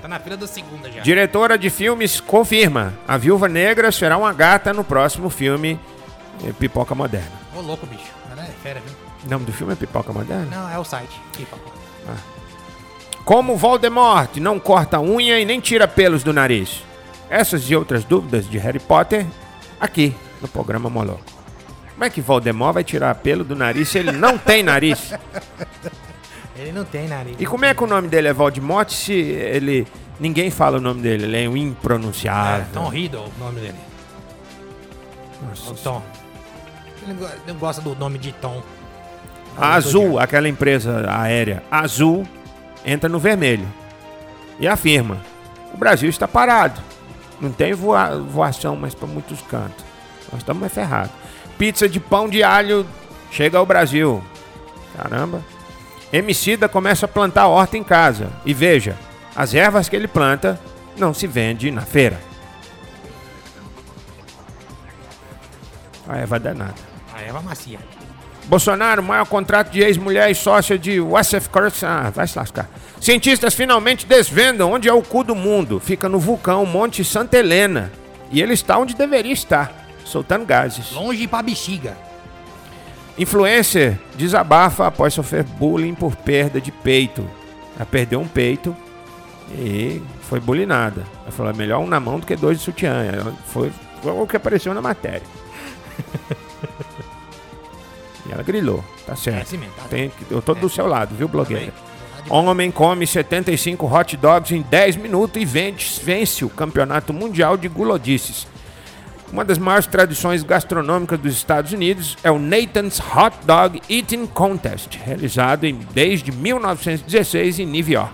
Tá 0.00 0.08
na 0.08 0.18
fila 0.18 0.36
da 0.36 0.46
segunda 0.46 0.90
já. 0.90 1.02
Diretora 1.02 1.58
de 1.58 1.68
filmes 1.68 2.20
confirma: 2.20 2.94
a 3.06 3.16
Viúva 3.16 3.48
Negra 3.48 3.90
será 3.92 4.16
uma 4.16 4.32
gata 4.32 4.72
no 4.72 4.84
próximo 4.84 5.28
filme 5.28 5.78
eh, 6.44 6.52
Pipoca 6.58 6.94
Moderna. 6.94 7.32
Ô, 7.54 7.60
louco, 7.60 7.84
bicho. 7.84 8.10
Ela 8.30 8.42
é 8.42 8.50
fera, 8.62 8.80
viu? 8.80 9.07
O 9.26 9.30
nome 9.30 9.44
do 9.44 9.52
filme 9.52 9.72
é 9.72 9.76
Pipoca 9.76 10.12
Moderna? 10.12 10.46
Não, 10.50 10.70
é 10.70 10.78
o 10.78 10.84
site. 10.84 11.20
Pipa. 11.36 11.56
Como 13.24 13.56
Voldemort 13.56 14.36
não 14.38 14.58
corta 14.58 15.00
unha 15.00 15.38
e 15.38 15.44
nem 15.44 15.60
tira 15.60 15.86
pelos 15.86 16.22
do 16.22 16.32
nariz. 16.32 16.82
Essas 17.28 17.68
e 17.70 17.76
outras 17.76 18.04
dúvidas 18.04 18.48
de 18.48 18.56
Harry 18.56 18.78
Potter 18.78 19.26
aqui 19.78 20.14
no 20.40 20.48
programa 20.48 20.88
Moloco. 20.88 21.20
Como 21.92 22.04
é 22.04 22.10
que 22.10 22.20
Voldemort 22.20 22.72
vai 22.74 22.84
tirar 22.84 23.14
pelo 23.16 23.44
do 23.44 23.54
nariz 23.54 23.88
se 23.88 23.98
ele 23.98 24.12
não 24.12 24.38
tem 24.38 24.62
nariz? 24.62 25.12
Ele 26.56 26.72
não 26.72 26.84
tem 26.84 27.06
nariz. 27.06 27.36
E 27.38 27.46
como 27.46 27.64
é 27.64 27.72
que 27.72 27.84
o 27.84 27.86
nome 27.86 28.08
dele 28.08 28.26
é 28.26 28.32
Voldemort 28.32 28.90
se 28.90 29.12
ele 29.12 29.86
ninguém 30.18 30.50
fala 30.50 30.78
o 30.78 30.80
nome 30.80 31.00
dele, 31.00 31.22
ele 31.24 31.44
é 31.44 31.48
um 31.48 31.56
É, 31.56 31.60
impronunciável. 31.60 32.66
Tom 32.72 32.88
Riddle, 32.88 33.26
o 33.36 33.38
nome 33.38 33.60
dele. 33.60 33.78
Nossa 35.48 35.70
O 35.70 35.74
Tom. 35.76 36.02
Ele 37.06 37.16
não 37.46 37.54
gosta 37.54 37.80
do 37.80 37.94
nome 37.94 38.18
de 38.18 38.32
Tom. 38.32 38.60
A 39.58 39.74
Azul, 39.74 40.18
aquela 40.18 40.48
empresa 40.48 41.04
aérea, 41.10 41.62
Azul, 41.70 42.26
entra 42.84 43.08
no 43.08 43.18
vermelho 43.18 43.66
e 44.60 44.68
afirma: 44.68 45.18
o 45.74 45.76
Brasil 45.76 46.08
está 46.08 46.28
parado. 46.28 46.80
Não 47.40 47.50
tem 47.52 47.72
voa- 47.72 48.16
voação 48.18 48.74
mais 48.76 48.94
para 48.94 49.06
muitos 49.08 49.40
cantos. 49.42 49.84
Nós 50.32 50.40
estamos 50.40 50.60
mais 50.60 50.72
ferrados. 50.72 51.12
Pizza 51.56 51.88
de 51.88 51.98
pão 52.00 52.28
de 52.28 52.42
alho 52.42 52.86
chega 53.30 53.58
ao 53.58 53.66
Brasil. 53.66 54.22
Caramba. 54.96 55.42
Emicida 56.12 56.68
começa 56.68 57.06
a 57.06 57.08
plantar 57.08 57.46
horta 57.48 57.76
em 57.76 57.84
casa. 57.84 58.30
E 58.44 58.52
veja, 58.54 58.96
as 59.36 59.54
ervas 59.54 59.88
que 59.88 59.94
ele 59.94 60.08
planta 60.08 60.58
não 60.96 61.12
se 61.14 61.26
vende 61.26 61.70
na 61.70 61.82
feira. 61.82 62.18
A 66.08 66.16
erva 66.16 66.38
danada. 66.40 66.74
A 67.14 67.20
Eva 67.22 67.40
Macia. 67.42 67.78
Bolsonaro, 68.48 69.02
maior 69.02 69.26
contrato 69.26 69.70
de 69.70 69.82
ex-mulher 69.82 70.30
e 70.30 70.34
sócia 70.34 70.78
de 70.78 70.98
Wassef 70.98 71.50
Corruption. 71.50 71.86
Ah, 71.86 72.10
vai 72.10 72.26
se 72.26 72.38
lascar. 72.38 72.66
Cientistas 72.98 73.54
finalmente 73.54 74.06
desvendam 74.06 74.72
onde 74.72 74.88
é 74.88 74.92
o 74.92 75.02
cu 75.02 75.22
do 75.22 75.34
mundo. 75.34 75.78
Fica 75.78 76.08
no 76.08 76.18
vulcão 76.18 76.64
Monte 76.64 77.04
Santa 77.04 77.36
Helena. 77.36 77.92
E 78.30 78.40
ele 78.40 78.54
está 78.54 78.78
onde 78.78 78.94
deveria 78.94 79.32
estar, 79.32 79.70
soltando 80.02 80.46
gases. 80.46 80.92
Longe 80.92 81.28
pra 81.28 81.42
bexiga. 81.42 81.94
Influencer 83.18 83.98
desabafa 84.16 84.86
após 84.86 85.12
sofrer 85.12 85.44
bullying 85.44 85.94
por 85.94 86.16
perda 86.16 86.58
de 86.58 86.72
peito. 86.72 87.28
Ela 87.76 87.84
perdeu 87.84 88.18
um 88.18 88.28
peito 88.28 88.74
e 89.52 90.02
foi 90.22 90.40
bullyingada. 90.40 91.04
Ela 91.22 91.32
falou, 91.32 91.52
é 91.52 91.54
melhor 91.54 91.80
um 91.80 91.86
na 91.86 92.00
mão 92.00 92.18
do 92.18 92.26
que 92.26 92.34
dois 92.34 92.58
de 92.58 92.64
sutiã. 92.64 93.04
Ela 93.04 93.34
Foi, 93.48 93.70
foi 94.02 94.12
o 94.12 94.26
que 94.26 94.36
apareceu 94.36 94.72
na 94.72 94.80
matéria. 94.80 95.22
e 98.28 98.32
ela 98.32 98.42
grilou, 98.42 98.84
tá 99.06 99.14
É 99.14 99.16
certo. 99.16 99.42
assim 99.42 99.56
mesmo. 99.56 99.74
Tá? 99.74 99.84
Tem 99.88 100.10
eu 100.30 100.42
tô 100.42 100.54
do 100.54 100.68
seu 100.68 100.86
lado, 100.86 101.14
viu, 101.14 101.28
blogueira? 101.28 101.72
Também. 101.72 101.88
Homem 102.30 102.70
come 102.70 103.06
75 103.06 103.86
hot 103.86 104.16
dogs 104.16 104.54
em 104.54 104.60
10 104.62 104.96
minutos 104.96 105.40
e 105.40 105.44
vence, 105.46 106.00
vence 106.04 106.44
o 106.44 106.48
Campeonato 106.50 107.12
Mundial 107.14 107.56
de 107.56 107.68
Gulodices. 107.68 108.46
Uma 109.32 109.44
das 109.44 109.58
maiores 109.58 109.86
tradições 109.86 110.42
gastronômicas 110.42 111.18
dos 111.20 111.34
Estados 111.34 111.72
Unidos 111.72 112.16
é 112.22 112.30
o 112.30 112.38
Nathan's 112.38 112.98
Hot 112.98 113.36
Dog 113.44 113.80
Eating 113.88 114.26
Contest, 114.26 114.98
realizado 115.04 115.64
em, 115.64 115.78
desde 115.92 116.32
1916 116.32 117.58
em 117.60 117.66
New 117.66 117.86
York. 117.88 118.12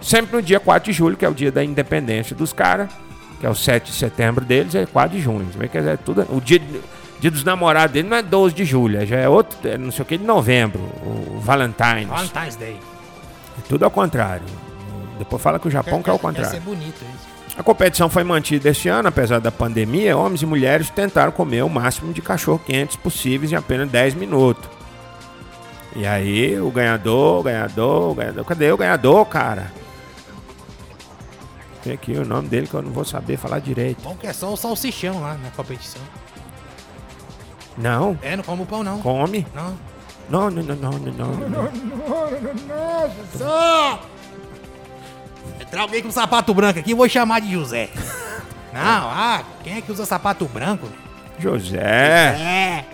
Sempre 0.00 0.36
no 0.36 0.42
dia 0.42 0.58
4 0.58 0.90
de 0.90 0.96
julho, 0.96 1.16
que 1.16 1.24
é 1.24 1.28
o 1.28 1.34
dia 1.34 1.52
da 1.52 1.62
independência 1.62 2.34
dos 2.34 2.52
caras, 2.52 2.90
que 3.38 3.46
é 3.46 3.50
o 3.50 3.54
7 3.54 3.90
de 3.90 3.96
setembro 3.96 4.44
deles, 4.44 4.74
é 4.74 4.84
4 4.86 5.16
de 5.16 5.22
junho. 5.22 5.46
Você 5.52 5.58
vê 5.58 5.68
que 5.68 5.78
é 5.78 5.96
tudo, 5.96 6.26
o 6.30 6.40
dia, 6.40 6.60
dia 7.20 7.30
dos 7.30 7.44
namorados 7.44 7.92
dele 7.92 8.08
não 8.08 8.16
é 8.16 8.22
12 8.22 8.54
de 8.54 8.64
julho, 8.64 9.00
é- 9.00 9.06
já 9.06 9.16
é 9.16 9.28
outro, 9.28 9.56
é 9.68 9.76
não 9.78 9.90
sei 9.92 10.02
o 10.02 10.06
que, 10.06 10.16
de 10.18 10.24
novembro, 10.24 10.80
o 10.80 11.38
Valentine's. 11.40 12.08
Valentine's 12.08 12.56
Day. 12.56 12.76
É 13.58 13.62
tudo 13.68 13.84
ao 13.84 13.90
contrário. 13.90 14.44
Depois 15.18 15.40
fala 15.42 15.58
que 15.58 15.68
o 15.68 15.70
Japão 15.70 16.02
que 16.02 16.08
é 16.08 16.12
o 16.12 16.16
Deve 16.16 16.26
contrário. 16.26 16.50
ser 16.50 16.60
bonito 16.60 16.96
isso. 17.04 17.30
A 17.58 17.62
competição 17.62 18.08
foi 18.08 18.24
mantida 18.24 18.70
este 18.70 18.88
ano, 18.88 19.08
apesar 19.08 19.38
da 19.38 19.50
pandemia. 19.52 20.16
Homens 20.16 20.40
e 20.40 20.46
mulheres 20.46 20.88
tentaram 20.88 21.30
comer 21.30 21.62
o 21.62 21.68
máximo 21.68 22.10
de 22.12 22.22
cachorro-quentes 22.22 22.96
possíveis 22.96 23.52
em 23.52 23.56
apenas 23.56 23.90
10 23.90 24.14
minutos. 24.14 24.66
E 25.94 26.06
aí, 26.06 26.58
o 26.58 26.70
ganhador, 26.70 27.40
o 27.40 27.42
ganhador, 27.42 28.10
o 28.12 28.14
ganhador. 28.14 28.44
Cadê 28.46 28.72
o 28.72 28.76
ganhador, 28.78 29.26
cara? 29.26 29.70
Tem 31.82 31.92
aqui 31.92 32.12
o 32.12 32.24
nome 32.24 32.48
dele 32.48 32.66
que 32.66 32.74
eu 32.74 32.80
não 32.82 32.92
vou 32.92 33.04
saber 33.04 33.36
falar 33.36 33.58
direito. 33.58 34.00
Bom 34.02 34.14
que 34.14 34.26
é 34.26 34.32
só 34.32 34.52
o 34.52 34.56
salsichão 34.56 35.20
lá 35.20 35.34
na 35.42 35.50
competição. 35.50 36.00
Não, 37.78 38.18
É, 38.22 38.36
não 38.36 38.44
como 38.44 38.66
pão 38.66 38.82
não. 38.82 39.00
come. 39.00 39.46
Não. 39.54 39.76
Não, 40.28 40.50
não, 40.50 40.62
não, 40.62 40.76
não, 40.76 40.90
não, 40.92 41.12
não. 41.12 41.70
não. 43.38 43.98
Entrar 45.60 45.82
alguém 45.82 46.02
com 46.02 46.10
sapato 46.10 46.52
branco 46.54 46.78
aqui, 46.78 46.94
vou 46.94 47.08
chamar 47.08 47.40
de 47.40 47.52
José. 47.52 47.90
Não, 48.72 48.80
ah, 49.10 49.42
quem 49.64 49.76
é 49.76 49.80
que 49.80 49.90
usa 49.90 50.06
sapato 50.06 50.44
branco? 50.46 50.88
José. 51.38 51.78
É. 51.80 52.84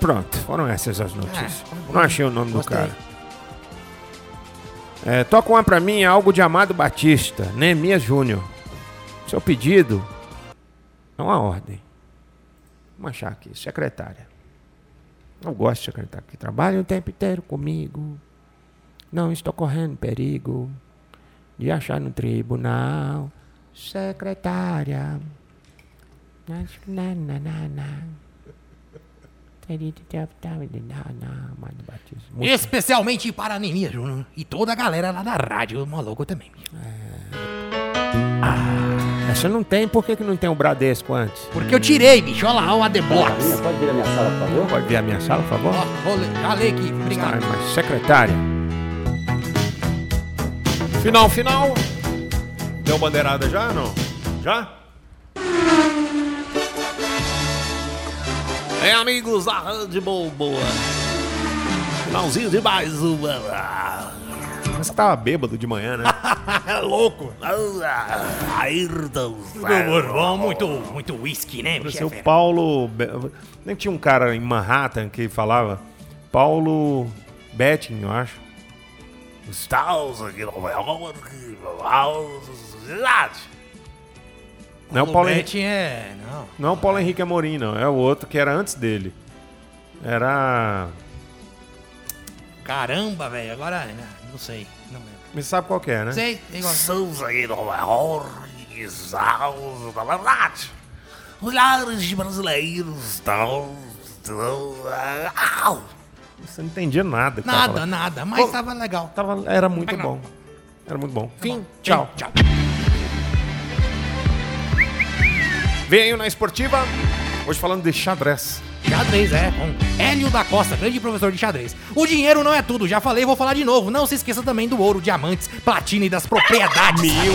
Pronto, 0.00 0.36
foram 0.40 0.66
essas 0.68 1.00
as 1.00 1.14
notícias. 1.14 1.64
Ah. 1.72 1.76
Não 1.92 2.00
achei 2.00 2.24
o 2.24 2.30
nome 2.30 2.52
Gostei. 2.52 2.76
do 2.76 2.80
cara. 2.82 2.96
É, 5.06 5.24
toca 5.24 5.50
uma 5.50 5.62
pra 5.62 5.80
mim, 5.80 6.04
algo 6.04 6.32
de 6.32 6.42
Amado 6.42 6.74
Batista, 6.74 7.50
Neemias 7.54 8.02
Júnior. 8.02 8.42
Seu 9.28 9.40
pedido 9.40 10.04
é 11.16 11.22
uma 11.22 11.40
ordem. 11.40 11.80
Vamos 12.96 13.10
achar 13.10 13.32
aqui, 13.32 13.56
secretária. 13.56 14.26
Não 15.42 15.52
gosto 15.52 15.80
de 15.80 15.86
secretária 15.86 16.26
que 16.28 16.36
trabalha 16.36 16.80
o 16.80 16.84
tempo 16.84 17.10
inteiro 17.10 17.42
comigo. 17.42 18.18
Não 19.12 19.30
estou 19.30 19.52
correndo 19.52 19.96
perigo 19.96 20.70
de 21.58 21.70
achar 21.70 22.00
no 22.00 22.10
tribunal. 22.10 23.30
Secretária. 23.74 25.20
Especialmente 32.40 33.32
para 33.32 33.54
a 33.54 33.56
Anemia 33.56 33.90
Júnior 33.90 34.26
e 34.36 34.44
toda 34.44 34.72
a 34.72 34.74
galera 34.74 35.10
lá 35.10 35.22
da 35.22 35.36
rádio 35.36 35.86
maluco 35.86 36.26
também. 36.26 36.50
bicho. 36.52 36.70
Essa 39.30 39.48
não 39.48 39.62
tem, 39.62 39.88
por 39.88 40.04
que, 40.04 40.14
que 40.16 40.22
não 40.22 40.36
tem 40.36 40.48
o 40.48 40.54
Bradesco 40.54 41.12
antes? 41.14 41.42
Porque 41.52 41.74
eu 41.74 41.80
tirei, 41.80 42.20
bicho. 42.20 42.46
Olha 42.46 42.60
lá, 42.60 42.74
o 42.76 42.82
Adebox. 42.82 43.60
Pode 43.62 43.78
vir 43.78 43.90
à 43.90 43.92
minha 43.92 44.04
sala, 44.04 44.30
por 44.30 44.38
favor? 44.48 44.66
Pode 44.68 44.86
ver 44.86 44.96
a 44.96 45.02
minha 45.02 45.20
sala, 45.20 45.42
por 45.42 45.48
favor? 45.48 45.74
Ó, 45.74 45.84
vou 46.04 46.16
ler, 46.16 46.28
já 46.40 46.54
lei 46.54 46.68
aqui. 46.70 46.90
Ah, 46.92 47.02
Obrigado. 47.02 47.44
mas 47.48 47.74
secretária. 47.74 48.34
Final, 51.02 51.28
final. 51.28 51.74
Deu 52.84 52.98
bandeirada 52.98 53.48
já, 53.48 53.68
não? 53.72 53.92
Já? 54.42 54.68
É, 58.82 58.92
amigos 58.92 59.46
da 59.46 59.58
Rádio 59.58 60.02
Boa. 60.02 60.60
Finalzinho 62.04 62.50
de 62.50 62.60
mais 62.60 62.92
uma. 63.00 64.13
Você 64.84 64.92
tava 64.94 65.16
bêbado 65.16 65.56
de 65.58 65.66
manhã, 65.66 65.96
né? 65.96 66.04
É 66.66 66.78
louco. 66.84 67.32
Ayrton. 68.58 69.30
Muito 69.54 69.84
bourbon, 69.84 70.36
muito, 70.36 70.68
muito 70.68 71.14
whisky, 71.22 71.62
né, 71.62 71.78
o 72.06 72.10
fera. 72.10 72.22
Paulo. 72.22 72.88
Be- 72.88 73.30
Nem 73.64 73.74
tinha 73.74 73.90
um 73.90 73.98
cara 73.98 74.34
em 74.34 74.40
Manhattan 74.40 75.08
que 75.08 75.28
falava 75.28 75.80
Paulo 76.30 77.06
Betting, 77.54 78.00
eu 78.02 78.10
acho. 78.10 78.40
Estamos 79.48 80.22
aqui 80.22 80.42
em 80.42 80.44
Nova 80.44 80.70
York. 80.70 81.58
Não 84.90 85.00
é 85.00 85.02
o 85.02 85.06
Paulo 85.12 85.28
Henrique. 85.28 85.44
Betting 85.58 85.64
é... 85.64 86.14
Não. 86.30 86.44
Não 86.58 86.68
é 86.68 86.72
o 86.72 86.76
Paulo 86.76 86.98
Henrique 86.98 87.20
Amorim, 87.22 87.58
não. 87.58 87.76
É 87.76 87.88
o 87.88 87.94
outro 87.94 88.26
que 88.28 88.38
era 88.38 88.52
antes 88.54 88.74
dele. 88.74 89.12
Era. 90.04 90.88
Caramba, 92.64 93.28
velho. 93.28 93.52
Agora, 93.52 93.84
né, 93.84 94.06
não 94.30 94.38
sei. 94.38 94.66
Não 94.90 94.98
lembro. 95.00 95.14
Você 95.34 95.42
sabe 95.42 95.68
qual 95.68 95.80
que 95.80 95.90
é, 95.90 96.04
né? 96.04 96.12
Sei, 96.12 96.40
igual. 96.52 96.72
Estamos 96.72 97.20
em 97.22 97.46
Nova 97.46 97.76
York, 97.76 98.28
na 99.94 100.04
verdade. 100.04 100.70
Milhares 101.42 102.02
de 102.02 102.16
brasileiros 102.16 103.04
estão. 103.14 103.76
ah, 105.36 105.78
Você 106.44 106.62
não 106.62 106.68
entendia 106.68 107.04
nada. 107.04 107.42
Nada, 107.44 107.84
nada. 107.84 108.24
Mas 108.24 108.40
Ô, 108.44 108.48
tava 108.48 108.72
legal. 108.72 109.12
Tava, 109.14 109.42
era 109.46 109.68
muito 109.68 109.96
bom. 109.96 110.20
Era 110.86 110.96
muito 110.98 111.12
bom. 111.12 111.30
Fim. 111.40 111.64
Tchau. 111.82 112.10
Tchau. 112.16 112.30
Tchau. 112.34 112.44
Venho 115.88 116.16
na 116.16 116.26
esportiva, 116.26 116.82
hoje 117.46 117.58
falando 117.60 117.82
de 117.82 117.92
xadrez. 117.92 118.62
Xadrez, 118.88 119.32
é, 119.32 119.50
com 119.52 120.02
Hélio 120.02 120.30
da 120.30 120.44
Costa, 120.44 120.76
grande 120.76 121.00
professor 121.00 121.32
de 121.32 121.38
xadrez. 121.38 121.74
O 121.94 122.06
dinheiro 122.06 122.44
não 122.44 122.52
é 122.52 122.62
tudo, 122.62 122.86
já 122.86 123.00
falei, 123.00 123.24
vou 123.24 123.36
falar 123.36 123.54
de 123.54 123.64
novo. 123.64 123.90
Não 123.90 124.06
se 124.06 124.14
esqueça 124.14 124.42
também 124.42 124.68
do 124.68 124.80
ouro, 124.80 125.00
diamantes, 125.00 125.48
platina 125.64 126.04
e 126.04 126.10
das 126.10 126.26
propriedades. 126.26 127.02
Mil, 127.02 127.34